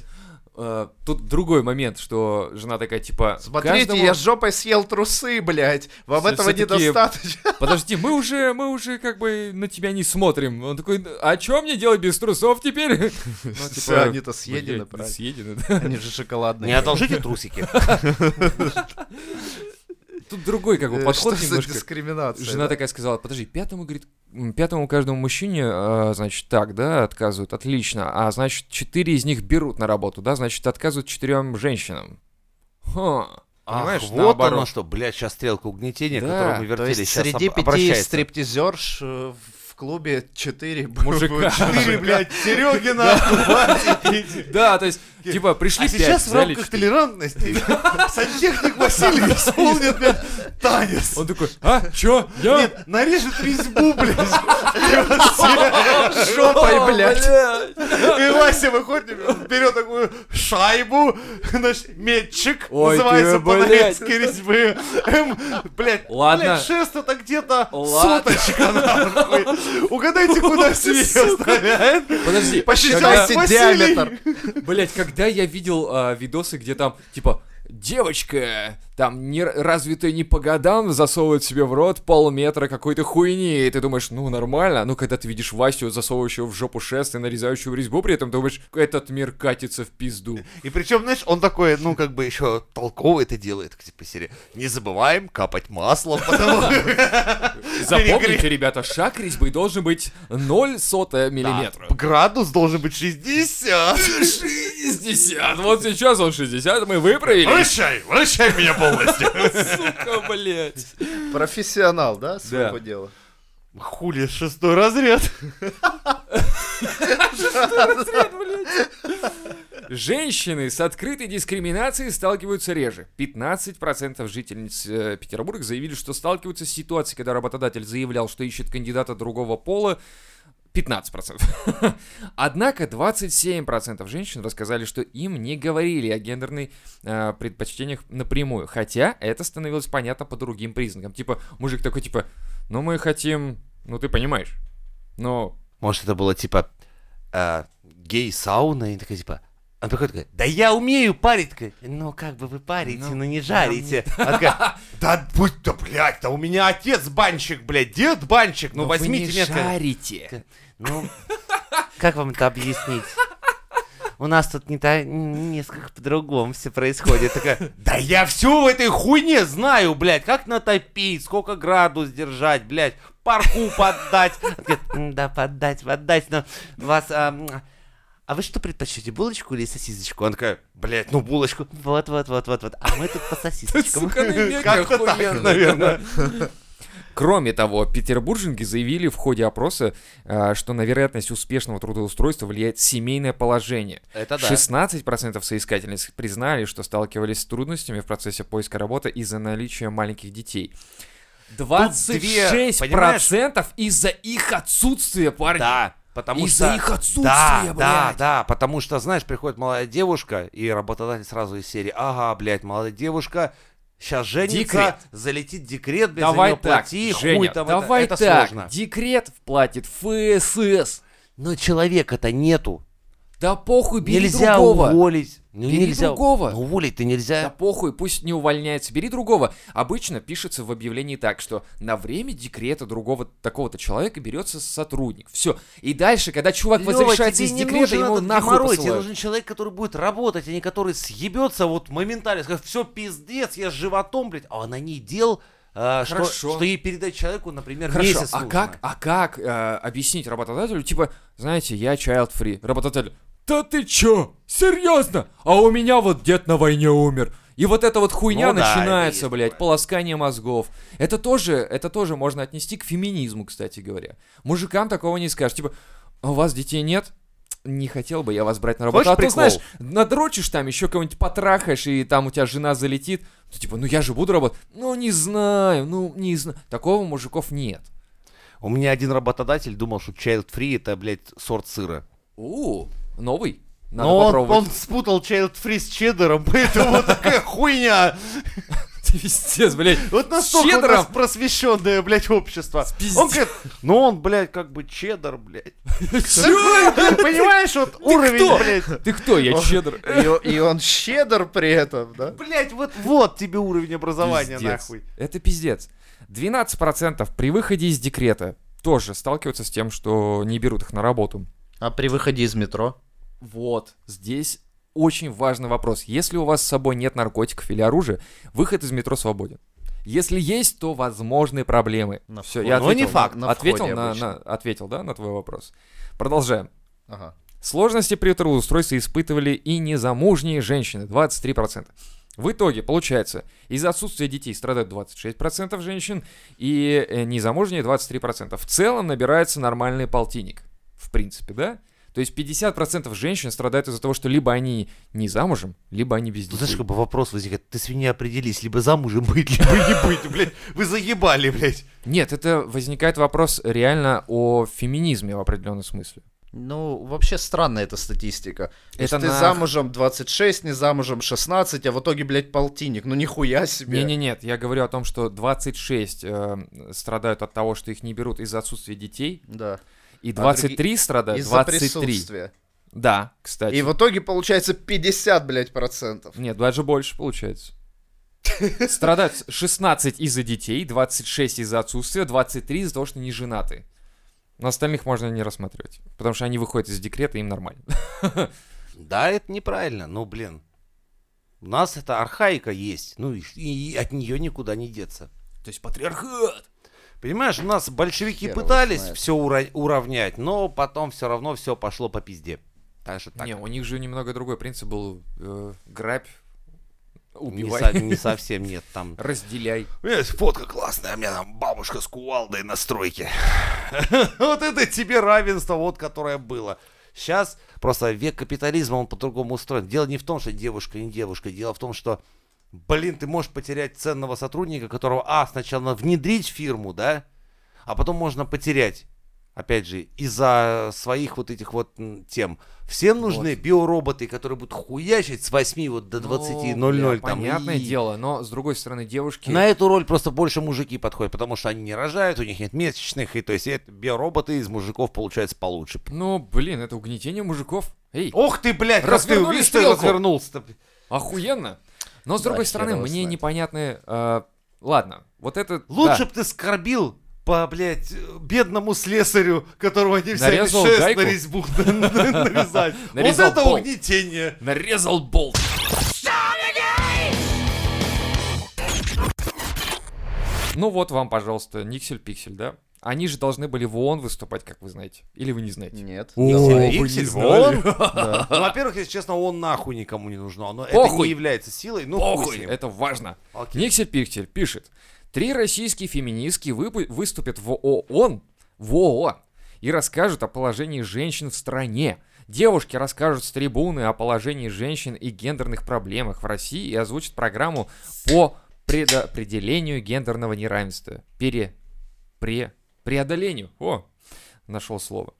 [0.60, 3.38] Э, тут другой момент, что жена такая, типа...
[3.40, 5.88] Смотрите, каждому- я жопой съел трусы, блядь.
[6.06, 7.52] Вам Всё- этого недостаточно.
[7.58, 10.62] Подожди, мы уже, мы уже как бы на тебя не смотрим.
[10.62, 13.10] Он такой, а что мне делать без трусов теперь?
[13.44, 15.12] Ну, Всё, они-то съедены, блядь, правильно.
[15.14, 15.76] Съедены, да.
[15.78, 16.68] Они же шоколадные.
[16.68, 17.66] Не одолжите трусики.
[20.30, 21.72] Тут другой как бы Э, подход Что немножко.
[21.72, 22.44] дискриминация?
[22.46, 22.68] Жена да?
[22.68, 24.06] такая сказала, подожди, пятому, говорит,
[24.56, 29.78] пятому каждому мужчине, а, значит, так, да, отказывают, отлично, а значит, четыре из них берут
[29.80, 32.20] на работу, да, значит, отказывают четырем женщинам.
[32.82, 33.28] Ха,
[33.64, 34.52] понимаешь, Ах, вот наоборот.
[34.58, 37.54] оно что, блядь, сейчас стрелка угнетения, Да, которую мы То вертели, есть сейчас среди об-
[37.54, 38.04] пяти обращается.
[38.04, 41.50] стриптизерш э, в клубе четыре Мужика.
[41.50, 43.18] Четыре, блядь, Серегина.
[44.52, 47.56] Да, то есть, типа, пришли А пять, сейчас в рамках толерантности
[48.12, 50.20] сантехник Василий исполнит, блядь,
[50.60, 51.16] танец.
[51.16, 52.58] Он такой, а, чё, я?
[52.58, 54.18] Нет, нарежет резьбу, блядь.
[56.36, 57.26] жопой, блядь.
[57.26, 59.16] И Вася выходит,
[59.48, 61.18] берет такую шайбу,
[61.54, 63.68] наш метчик, называется ты, по блядь.
[63.68, 64.76] нарезке резьбы.
[65.06, 65.38] Эм,
[65.74, 66.44] Блядь, Ладно.
[66.44, 69.46] блядь, шест это где-то соточка, нахуй.
[69.90, 72.06] Угадайте, куда себе оставляет.
[72.24, 74.18] Подожди, Посчитайте диаметр.
[74.62, 80.40] Блять, когда я видел а, видосы, где там, типа, девочка, там, не, развитая не по
[80.40, 84.84] годам, засовывает себе в рот полметра какой-то хуйни, и ты думаешь, ну, нормально.
[84.84, 88.60] Ну, когда ты видишь Васю, засовывающего в жопу шест и нарезающего резьбу, при этом думаешь,
[88.74, 90.40] этот мир катится в пизду.
[90.64, 94.30] И причем, знаешь, он такой, ну, как бы еще толково это делает, типа серии.
[94.54, 96.60] Не забываем капать маслом, потому
[97.88, 101.86] Запомните, ребята, шаг резьбы должен быть 0 сотая миллиметра.
[101.88, 103.98] градус должен быть 60.
[103.98, 105.56] 60.
[105.56, 107.46] Вот сейчас он 60, мы выправили.
[107.46, 109.28] Вращай, вращай меня полностью.
[109.76, 110.86] Сука, блядь.
[111.32, 112.84] Профессионал, да, своего Да.
[112.84, 113.10] дела?
[113.78, 115.22] Хули, шестой разряд.
[119.88, 123.08] Женщины с открытой дискриминацией сталкиваются реже.
[123.18, 129.14] 15% жительниц э, Петербурга заявили, что сталкиваются с ситуацией, когда работодатель заявлял, что ищет кандидата
[129.16, 129.98] другого пола.
[130.72, 131.94] 15%.
[132.36, 136.70] Однако 27% женщин рассказали, что им не говорили о гендерных
[137.02, 138.66] э, предпочтениях напрямую.
[138.66, 141.12] Хотя это становилось понятно по другим признакам.
[141.12, 142.26] Типа, мужик такой, типа,
[142.68, 144.56] ну мы хотим, ну ты понимаешь.
[145.16, 146.70] Но Может, это было типа
[147.32, 149.40] э, гей-сауна, и такая типа.
[149.80, 151.50] Она приходит такая, да я умею парить.
[151.50, 154.04] Такая, ну как бы вы парите, Ну, но не жарите.
[154.18, 158.82] Она такая, да будь то, блядь, да у меня отец банщик, блядь, дед банщик, ну
[158.82, 159.46] но вы возьмите не меня.
[159.46, 160.44] жарите.
[160.78, 161.08] Ну,
[161.98, 163.04] как вам это объяснить?
[164.18, 167.32] у нас тут не та, несколько по-другому все происходит.
[167.32, 172.94] Такая, да я все в этой хуйне знаю, блядь, как натопить, сколько градус держать, блядь,
[173.22, 174.34] парку поддать.
[174.42, 176.44] Она такая, «М, Да, поддать, поддать, но
[176.76, 177.06] вас...
[177.08, 177.34] а,
[178.30, 180.24] а вы что предпочтете, булочку или сосисочку?
[180.24, 181.66] Она такая, блядь, ну булочку.
[181.82, 182.74] Вот, вот, вот, вот, вот.
[182.78, 184.08] А мы тут по сосисочкам.
[184.08, 186.00] Как-то так, наверное.
[187.14, 193.32] Кроме того, петербурженки заявили в ходе опроса, а, что на вероятность успешного трудоустройства влияет семейное
[193.32, 194.00] положение.
[194.14, 194.48] Это да.
[194.48, 200.72] 16% соискательниц признали, что сталкивались с трудностями в процессе поиска работы из-за наличия маленьких детей.
[202.06, 205.58] две, 26% из-за их отсутствия, парни.
[205.58, 206.76] Да, потому Из-за что...
[206.76, 208.16] их отсутствия, да, да, блядь.
[208.16, 212.92] да, потому что, знаешь, приходит молодая девушка, и работодатель сразу из серии, ага, блядь, молодая
[212.92, 213.54] девушка,
[213.98, 214.94] сейчас женится, Декрет.
[215.12, 218.48] залетит декрет, блядь, Давай за так, плати, хуй Женя, там, это- давай это, так.
[218.48, 218.68] сложно.
[218.70, 221.02] Декрет платит ФСС.
[221.36, 222.84] Но человека-то нету.
[223.40, 224.90] Да похуй, бери нельзя другого.
[224.90, 225.40] уволить.
[225.52, 226.06] Ну, Бери нельзя.
[226.08, 226.50] другого.
[226.50, 227.42] Ну, уволить-то нельзя.
[227.42, 229.52] Да похуй, пусть не увольняется, бери другого.
[229.72, 235.28] Обычно пишется в объявлении так, что на время декрета другого такого-то человека берется сотрудник.
[235.32, 235.58] Все.
[235.80, 239.72] И дальше, когда чувак Лёва, возвращается из декрета, ему нахуй геморрой, тебе нужен человек, который
[239.72, 244.44] будет работать, а не который съебется вот моментально, скажет, все пиздец, я с животом, блядь,
[244.50, 245.40] а она не дел,
[245.74, 248.50] а, что, что ей передать человеку, например, Хорошо, месяц а нужно.
[248.50, 249.42] как, а как э,
[249.82, 252.58] объяснить работодателю, типа, знаете, я child free.
[252.64, 253.14] Работодатель,
[253.46, 254.34] да ты чё?
[254.46, 255.26] Серьезно?
[255.44, 257.34] А у меня вот дед на войне умер.
[257.56, 259.58] И вот эта вот хуйня Ну да, начинается, есть блядь, такое.
[259.58, 260.68] полоскание мозгов.
[260.98, 264.16] Это тоже, это тоже можно отнести к феминизму, кстати говоря.
[264.44, 265.56] Мужикам такого не скажешь.
[265.56, 265.72] Типа,
[266.22, 267.12] а у вас детей нет?
[267.64, 269.04] Не хотел бы я вас брать на работу.
[269.04, 269.34] Хочешь а ты прикол?
[269.34, 273.22] знаешь, надрочишь там, еще кого-нибудь потрахаешь, и там у тебя жена залетит.
[273.52, 274.58] Ты типа, ну я же буду работать.
[274.74, 276.56] Ну не знаю, ну не знаю.
[276.70, 277.82] Такого у мужиков нет.
[278.62, 282.06] У меня один работодатель думал, что child free это, блядь, сорт сыра.
[282.36, 282.88] У,
[283.18, 283.62] новый.
[283.90, 284.58] Надо Но он, попробовать.
[284.58, 288.16] он спутал child free с чеддером, поэтому вот такая хуйня.
[289.12, 289.98] Пиздец, блядь.
[290.12, 290.96] Вот настолько у чеддером?
[290.96, 292.86] нас просвещенное, блядь, общество.
[292.98, 293.16] пиздец.
[293.16, 293.48] Он говорит,
[293.82, 295.74] ну он, блядь, как бы чеддер, блядь.
[296.10, 296.92] Чё?
[297.16, 299.02] Понимаешь, вот уровень, блядь.
[299.02, 299.38] Ты кто?
[299.38, 299.96] Я чеддер.
[300.44, 302.30] И, он щедр при этом, да?
[302.32, 305.02] Блядь, вот, вот тебе уровень образования, нахуй.
[305.16, 305.88] Это пиздец.
[306.28, 311.46] 12% при выходе из декрета тоже сталкиваются с тем, что не берут их на работу.
[311.80, 313.00] А при выходе из метро?
[313.40, 314.60] Вот, здесь
[314.94, 316.04] очень важный вопрос.
[316.04, 318.20] Если у вас с собой нет наркотиков или оружия,
[318.52, 319.58] выход из метро свободен.
[320.04, 322.22] Если есть, то возможны проблемы.
[322.28, 323.34] На Все, я ответил, не факт.
[323.34, 325.72] На ответил, на, на- ответил, да, на твой вопрос.
[326.18, 326.70] Продолжаем.
[327.06, 327.34] Ага.
[327.60, 331.86] Сложности при трудоустройстве испытывали и незамужние женщины, 23%.
[332.36, 336.24] В итоге, получается, из-за отсутствия детей страдают 26% женщин
[336.56, 338.56] и э, незамужние 23%.
[338.56, 340.62] В целом набирается нормальный полтинник,
[341.00, 341.78] в принципе, да?
[342.14, 346.46] То есть 50% женщин страдают из-за того, что либо они не замужем, либо они без
[346.46, 346.76] Знаешь, детей.
[346.78, 350.52] как бы вопрос возникает, ты свинья определись, либо замужем быть, либо не быть, блядь.
[350.74, 351.84] Вы заебали, блядь.
[352.04, 356.22] Нет, это возникает вопрос реально о феминизме в определенном смысле.
[356.52, 358.72] Ну, вообще странная эта статистика.
[358.96, 363.04] То есть Это ты на- замужем 26, не замужем 16, а в итоге, блядь, полтинник.
[363.04, 363.98] Ну нихуя себе.
[364.02, 366.56] Не-не-нет, я говорю о том, что 26 э,
[366.90, 369.78] страдают от того, что их не берут из-за отсутствия детей, Да.
[370.22, 371.78] И А 23 страдают, Из-за 23.
[371.78, 372.52] присутствия.
[372.92, 373.74] Да, кстати.
[373.74, 376.36] И в итоге получается 50, блядь, процентов.
[376.36, 377.72] Нет, даже больше получается.
[378.88, 383.84] Страдают 16 из-за детей, 26 из-за отсутствия, 23 из-за того, что не женаты.
[384.58, 387.82] Но остальных можно не рассматривать, потому что они выходят из декрета, им нормально.
[388.94, 390.60] Да, это неправильно, ну, блин.
[391.62, 395.30] У нас эта архаика есть, ну, и, и от нее никуда не деться.
[395.64, 396.69] То есть патриархат.
[397.20, 399.16] Понимаешь, у нас большевики Хер пытались знает.
[399.18, 402.58] все уравнять, но потом все равно все пошло по пизде.
[403.04, 403.46] Так что так.
[403.46, 405.22] Не, у них же немного другой принцип был.
[405.38, 406.26] э, грабь,
[407.34, 409.16] Не, убивай, со- не совсем нет, там...
[409.18, 409.86] разделяй.
[410.02, 413.28] У меня есть фотка классная, у меня там бабушка с кувалдой на стройке.
[414.38, 416.78] Вот это тебе равенство, вот которое было.
[417.14, 419.86] Сейчас просто век капитализма, он по-другому устроен.
[419.86, 422.22] Дело не в том, что девушка не девушка, дело в том, что,
[422.72, 427.24] блин, ты можешь потерять ценного сотрудника, которого, а, сначала надо внедрить в фирму, да,
[427.84, 429.06] а потом можно потерять.
[429.54, 431.94] Опять же, из-за своих вот этих вот
[432.28, 432.58] тем.
[432.88, 437.20] Всем нужны биороботы, которые будут хуячить с 8 вот до 20.00 Ну, бля, там.
[437.40, 439.50] Понятное и- дело, но с другой стороны, девушки...
[439.50, 442.72] на эту роль просто больше мужики подходят, потому что они не рожают, у них нет
[442.72, 446.00] месячных, и то есть это биороботы из мужиков получается получше.
[446.08, 447.92] Ну, блин, это угнетение мужиков.
[448.12, 450.64] Эй, Ох ты, блядь, как ты, ты развернулся-то.
[451.08, 451.78] охуенно.
[452.24, 454.00] Но с другой стороны, мне непонятны...
[454.06, 454.42] э,
[454.80, 455.82] ладно, вот это...
[455.88, 456.24] Лучше да.
[456.26, 461.20] бы ты скорбил по, блядь, бедному слесарю, которого они взяли Нарезал шест гайку?
[461.20, 462.94] на резьбу навязать.
[463.12, 464.56] Вот это угнетение.
[464.60, 465.56] Нарезал болт.
[470.76, 472.76] Ну вот вам, пожалуйста, Никсель-Пиксель, да?
[473.00, 475.22] Они же должны были в ООН выступать, как вы знаете.
[475.34, 476.02] Или вы не знаете?
[476.02, 476.32] Нет.
[476.36, 477.80] О, вы не знали.
[478.50, 480.72] Ну, во-первых, если честно, он нахуй никому не нужно.
[480.72, 481.28] Но это Похуй.
[481.28, 482.04] не является силой.
[482.04, 483.38] Ну, Похуй, это важно.
[483.54, 483.82] Окей.
[483.82, 484.90] Никсель-Пиксель пишет.
[485.32, 488.42] Три российские феминистки выпу- выступят в ООН,
[488.78, 489.36] в ООН
[489.80, 492.18] и расскажут о положении женщин в стране.
[492.48, 497.88] Девушки расскажут с трибуны о положении женщин и гендерных проблемах в России и озвучат программу
[498.26, 501.22] по предопределению гендерного неравенства.
[501.38, 501.74] Пере...
[502.40, 502.72] Пре...
[503.02, 503.70] Преодолению.
[503.78, 504.06] О,
[504.66, 505.34] нашел слово.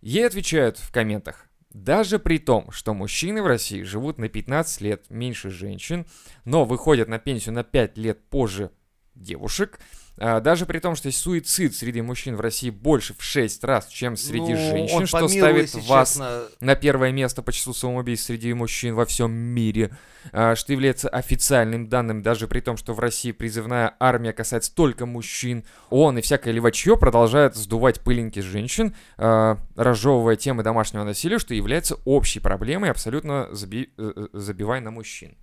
[0.00, 1.48] Ей отвечают в комментах.
[1.70, 6.06] Даже при том, что мужчины в России живут на 15 лет меньше женщин,
[6.44, 8.70] но выходят на пенсию на 5 лет позже
[9.14, 9.80] девушек,
[10.16, 14.52] даже при том, что суицид среди мужчин в России больше в 6 раз, чем среди
[14.52, 18.52] Ну, женщин, он что ставит если вас честно, на первое место по числу самоубийств среди
[18.52, 19.90] мужчин во всем мире,
[20.32, 25.06] а, что является официальным данным, даже при том, что в России призывная армия касается только
[25.06, 25.64] мужчин.
[25.90, 31.96] ООН и всякое левачье продолжает сдувать пылинки женщин, а, разжевывая темы домашнего насилия, что является
[32.04, 35.36] общей проблемой, абсолютно заби- э, э, забивая на мужчин.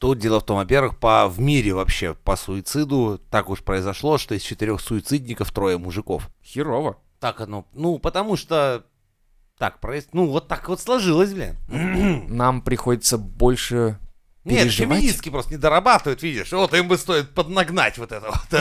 [0.00, 4.34] Тут дело в том, во-первых, по, в мире вообще по суициду так уж произошло, что
[4.34, 6.30] из четырех суицидников трое мужиков.
[6.42, 6.96] Херово.
[7.18, 8.86] Так оно, ну, потому что
[9.58, 9.78] так
[10.14, 11.58] ну, вот так вот сложилось, блин.
[12.34, 13.98] Нам приходится больше
[14.44, 16.50] Нет, феминистки просто не дорабатывают, видишь.
[16.52, 18.60] Вот им бы стоит поднагнать вот это вот.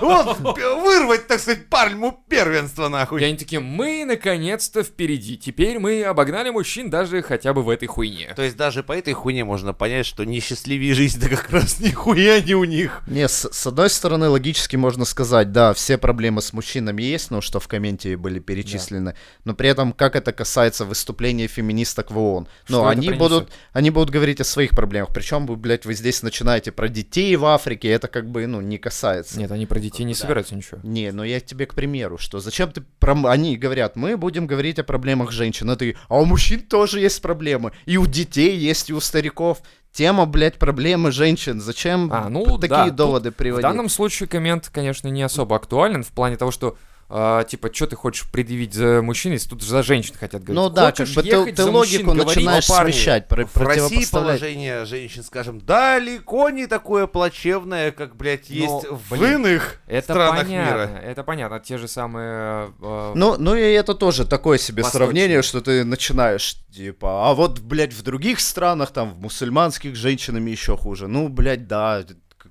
[0.02, 3.24] Вот, вырвать, так сказать, пальму первенства, И нахуй.
[3.24, 5.36] они такие, мы наконец-то впереди.
[5.38, 8.32] Теперь мы обогнали мужчин даже хотя бы в этой хуйне.
[8.36, 12.54] То есть даже по этой хуйне можно понять, что несчастливее жизнь-то как раз нихуя не
[12.54, 13.02] у них.
[13.06, 17.40] Не, с, с одной стороны, логически можно сказать, да, все проблемы с мужчинами есть, ну,
[17.40, 22.46] что в комменте были перечислены, но при этом, как это касается выступления феминисток в ООН.
[22.66, 23.18] Что Ну, они принесет?
[23.18, 27.34] будут, они будут говорить о своих проблемах, причем, вы, блядь, вы здесь начинаете про детей
[27.36, 29.38] в Африке, это как бы, ну, не касается.
[29.38, 30.18] Нет, они про детей не Да.
[30.20, 30.80] собираются ничего.
[30.82, 32.82] Не, ну я тебе к примеру, что зачем ты...
[32.98, 33.14] Про...
[33.28, 35.96] Они говорят, мы будем говорить о проблемах женщин, а ты...
[36.08, 39.58] А у мужчин тоже есть проблемы, и у детей есть, и у стариков.
[39.92, 41.58] Тема, блядь, проблемы женщин.
[41.60, 43.62] Зачем А, ну такие да, тут доводы В приводить?
[43.62, 46.76] данном случае коммент, конечно, не особо актуален в плане того, что
[47.08, 50.56] а, типа, что ты хочешь предъявить за мужчин, если тут за женщин хотят говорить.
[50.62, 53.28] Ну да, как Хочешь бы ты, ехать ты за логику мужчин, начинаешь но, парни, смещать,
[53.28, 59.10] про- В России положение женщин, скажем, далеко не такое плачевное, как, блядь, Но, есть в
[59.10, 61.00] блин, иных Это странах понятно, мира.
[61.04, 61.60] это понятно.
[61.60, 62.72] Те же самые...
[62.82, 65.06] э, Ну, ну и это тоже такое себе Восточные.
[65.06, 70.50] сравнение, что ты начинаешь, типа, а вот, блядь, в других странах, там, в мусульманских женщинами
[70.50, 71.06] еще хуже.
[71.08, 72.04] Ну, блядь, да,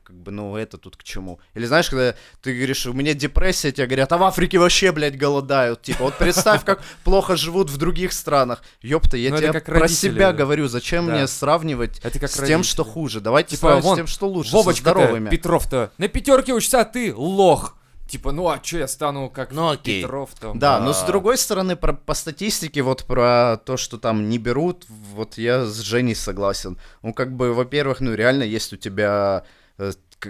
[0.06, 1.40] как бы, ну, это тут к чему.
[1.56, 5.18] Или знаешь, когда ты говоришь, у меня депрессия, тебе говорят, а в Африке вообще, блядь,
[5.18, 5.82] голодают.
[5.82, 8.62] Типа, вот представь, как плохо живут в других странах.
[8.82, 13.20] Ёпта, я Ну, тебе про себя говорю, зачем мне сравнивать с тем, что хуже.
[13.20, 15.30] Давайте Типа, сравнивать вон, с тем, что лучше, со Вовочка здоровыми.
[15.30, 17.76] Петров-то на пятерке учится, а ты лох.
[18.08, 20.04] Типа, ну а что я стану как Ну, окей.
[20.04, 20.52] Петров-то?
[20.54, 21.08] Да, но с А.
[21.08, 25.80] другой стороны, про, по статистике, вот про то, что там не берут, вот я с
[25.80, 26.78] Женей согласен.
[27.02, 29.44] Ну, как бы, во-первых, ну, реально есть у тебя,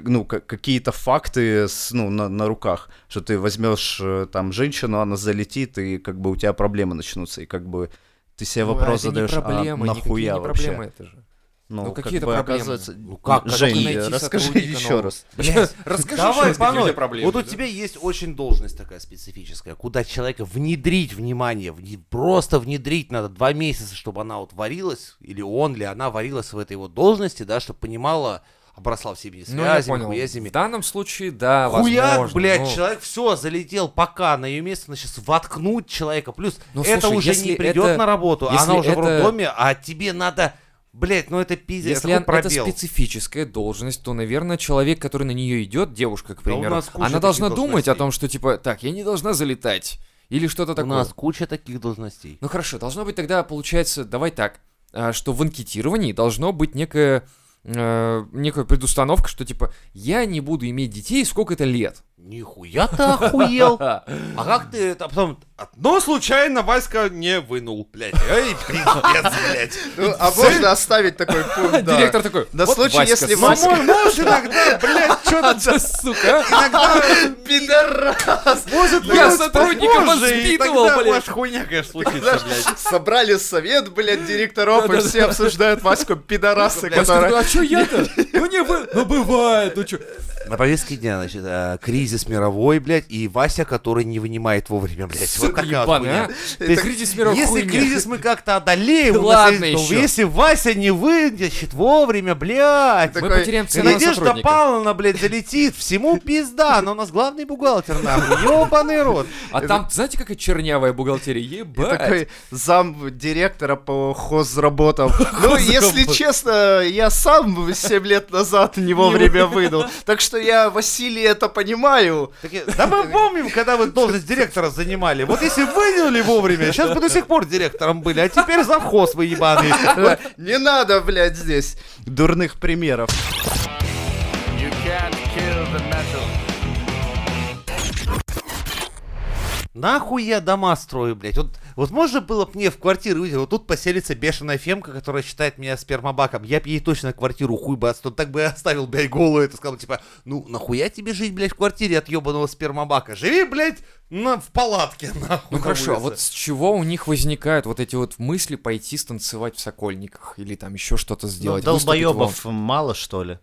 [0.04, 5.00] ну, к- какие-то факты, с, ну, на, на руках, что ты возьмешь э, там женщину,
[5.00, 7.90] она залетит, и как бы у тебя проблемы начнутся, и как бы
[8.36, 10.64] ты себе Ну, вопрос это задаешь, проблемы, а нахуя не вообще?
[10.64, 11.24] проблемы это же.
[11.68, 12.54] Ну, Ну, как какие-то проблемы?
[12.60, 15.26] оказывается- Ну, как, как Жень, найти расскажи еще раз.
[15.86, 17.50] Расскажи, Давай, паной, проблемы, вот у да?
[17.50, 23.54] тебя есть очень должность такая специфическая, куда человека внедрить внимание, вне- просто внедрить надо два
[23.54, 27.60] месяца, чтобы она вот варилась, или он, или она варилась в этой вот должности, да,
[27.60, 28.44] чтобы понимала,
[28.76, 30.06] обросла всеми Ну, связями, понял.
[30.08, 30.50] хуязями.
[30.50, 32.36] В данном случае, да, Хуяк, возможно.
[32.36, 32.72] блядь, ну.
[32.76, 36.32] человек все залетел, пока на ее место она сейчас воткнуть человека.
[36.34, 39.02] Плюс Ну, это слушай, уже не придет это- на работу, если она уже в это-
[39.02, 40.54] роддоме, а тебе надо,
[40.92, 42.66] блядь, ну это пиздец, Если это пробел.
[42.66, 47.06] специфическая должность, то, наверное, человек, который на нее идет, девушка, к Да у примеру, куча
[47.06, 50.00] она должна думать о том, что типа, так, я не должна залетать.
[50.30, 50.92] Или что-то У такое.
[50.92, 52.40] нас куча таких должностей.
[52.42, 54.60] Ну хорошо, должно быть тогда, получается, давай так,
[54.92, 57.28] а, что в анкетировании должно быть некая,
[57.66, 62.04] э, некая предустановка, что типа, я не буду иметь детей сколько-то лет.
[62.26, 63.80] Нихуя ты охуел.
[64.38, 65.40] А как ты это потом...
[65.78, 68.16] Но случайно Васька не вынул, блядь.
[68.30, 69.80] Эй, пиздец, блядь.
[69.96, 71.98] Ну, а можно оставить такой пункт, да.
[71.98, 75.54] Директор такой, На «Вот случай, Васька, если Васька- Мой муж иногда, блядь, что-то...
[75.54, 76.68] Да, сука, а?
[76.68, 78.66] Иногда Пидорас!
[78.72, 81.16] может Я сотрудника воспитывал, тогда блядь.
[81.16, 82.80] ваша хуйня, конечно, случится, блядь.
[82.80, 86.16] Собрали совет, блядь, директоров, и все обсуждают Ваську
[87.06, 87.30] который...
[87.30, 88.06] такой, а чё я-то?
[88.34, 90.00] Ну не вы, ну бывает, ну чё.
[90.48, 91.78] На повестке дня, значит, э,
[92.16, 95.22] кризис мировой, блядь, и Вася, который не вынимает вовремя, блядь.
[95.38, 96.36] Вот Сука такая вот ебаная, хуйня.
[96.60, 96.64] а.
[96.66, 97.70] То есть, Кризис мировой Если хуйня.
[97.70, 100.02] кризис мы как-то одолеем, нас Ладно есть- то ещё.
[100.02, 104.36] если Вася не вытащит вовремя, блядь, Мы Такой, потеряем и ценного Надежда.
[104.42, 109.28] Павловна, блядь, залетит, всему пизда, но у нас главный бухгалтер, нахуй, ёбаный рот.
[109.52, 111.42] А там, знаете, какая чернявая бухгалтерия?
[111.46, 111.90] И Ебать.
[112.00, 115.12] такой зам директора по хозработам.
[115.46, 119.86] Ну, если честно, я сам 7 лет назад не вовремя выдал.
[120.06, 121.95] Так что я, Василий, это понимаю.
[122.42, 125.24] Такие, да мы помним, когда вы должность директора занимали.
[125.24, 129.26] Вот если выделили вовремя, сейчас бы до сих пор директором были, а теперь завхоз вы
[129.26, 129.72] ебаный.
[130.38, 133.10] Не надо, блядь, здесь дурных примеров.
[139.74, 141.38] Нахуй я дома строю, блядь?
[141.38, 145.24] Вот, вот можно было бы мне в квартиру выйти, вот тут поселится бешеная фемка, которая
[145.24, 146.44] считает меня спермобаком.
[146.44, 148.12] Я бы ей точно квартиру хуй бы отстал.
[148.12, 151.56] Так бы и оставил, блядь, голую это сказал, типа, ну, нахуя тебе жить, блядь, в
[151.56, 153.16] квартире от ебаного спермобака?
[153.16, 155.48] Живи, блядь, на, в палатке, нахуй.
[155.52, 156.04] Ну на хорошо, а улице».
[156.04, 160.56] вот с чего у них возникают вот эти вот мысли пойти станцевать в Сокольниках или
[160.56, 161.66] там еще что-то Ну, сделать?
[161.66, 163.40] выступить долбоебов мало, что ли?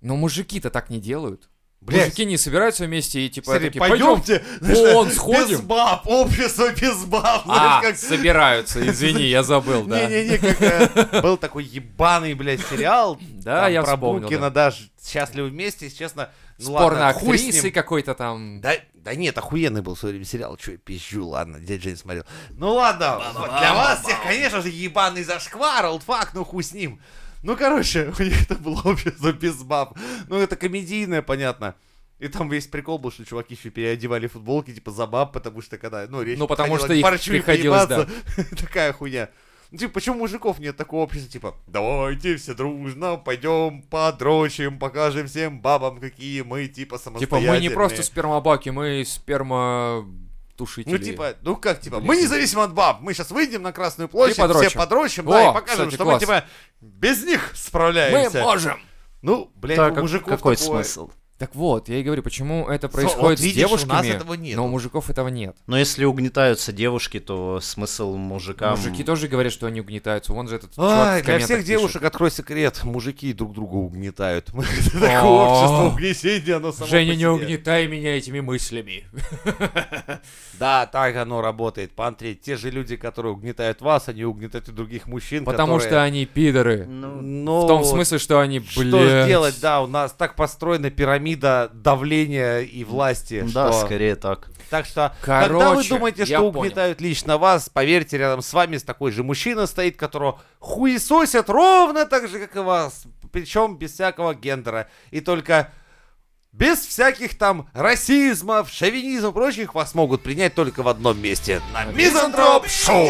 [0.00, 1.49] Но мужики-то так не делают.
[1.80, 2.08] Блядь.
[2.08, 4.20] Мужики не собираются вместе и типа Смотри, такие, пойдем.
[4.20, 5.66] пойдемте, вон, без сходим».
[5.66, 7.96] баб, общество без баб, А, как...
[7.96, 10.04] собираются, извини, я забыл, да.
[10.06, 13.18] Не-не-не, как э, был такой ебаный, блядь, сериал.
[13.40, 14.70] Да, там я про вспомнил, Бункина, да,
[15.02, 16.28] счастливы вместе, если честно.
[16.58, 18.60] Ну Спор на ладно, хуй с актрисы какой-то там.
[18.60, 21.96] Да, да нет, охуенный был в свое время сериал, что я пизжу, ладно, дядя Жень
[21.96, 22.24] смотрел.
[22.50, 23.18] Ну ладно,
[23.58, 27.00] для вас всех, конечно же, ебаный зашквар, олдфак, ну хуй с ним.
[27.42, 29.96] Ну, короче, у них это было общество без баб.
[30.28, 31.74] Ну, это комедийное, понятно.
[32.18, 35.78] И там весь прикол был, что чуваки еще переодевали футболки, типа, за баб, потому что
[35.78, 38.06] когда, ну, речь Ну, потому что их приходилось, да.
[38.56, 39.30] Такая хуйня.
[39.70, 45.28] Ну, типа, почему у мужиков нет такого общества, типа, давайте все дружно пойдем подрочим, покажем
[45.28, 47.52] всем бабам, какие мы, типа, Типа самостоятельные.
[47.52, 50.04] мы не просто спермобаки, мы сперма
[50.64, 50.92] тушители.
[50.92, 54.34] Ну, типа, ну как, типа, мы независимо от баб, мы сейчас выйдем на Красную площадь,
[54.34, 54.78] все подрочим.
[54.78, 56.14] подрочим, О, да, и покажем, кстати, что класс.
[56.16, 56.44] мы, типа,
[56.80, 58.42] без них мы справляемся.
[58.42, 58.80] можем.
[59.22, 61.10] Ну, блядь, Так, у а мужиков какой такое- смысл?
[61.40, 64.34] Так вот, я и говорю, почему это вот происходит с видишь, у нас девушками, этого
[64.34, 64.56] нету.
[64.58, 65.56] но у мужиков этого нет.
[65.66, 68.72] Но если угнетаются девушки, то смысл мужикам...
[68.72, 70.34] Мужики тоже говорят, что они угнетаются.
[70.34, 71.64] Вон же этот чувак Ай, в для всех пишет.
[71.64, 74.46] девушек открой секрет, мужики друг друга угнетают.
[74.92, 79.06] Такое общество угнетения, оно само Женя, не угнетай меня этими мыслями.
[80.58, 81.92] Да, так оно работает.
[81.92, 86.26] Пантри, те же люди, которые угнетают вас, они угнетают и других мужчин, Потому что они
[86.26, 86.84] пидоры.
[86.84, 89.24] Ну, В том смысле, что они, Что блядь.
[89.24, 93.44] сделать, да, у нас так построена пирамида давления и власти.
[93.52, 94.50] да, что- скорее так.
[94.70, 96.58] Так что, когда вы Короче, думаете, что понял.
[96.60, 102.28] угнетают лично вас, поверьте, рядом с вами такой же мужчина стоит, которого хуесосят ровно так
[102.28, 103.02] же, как и вас.
[103.32, 104.88] Причем без всякого гендера.
[105.10, 105.72] И только
[106.52, 111.60] без всяких там расизмов, шовинизмов и прочих вас могут принять только в одном месте.
[111.72, 113.08] На Мизантроп Шоу!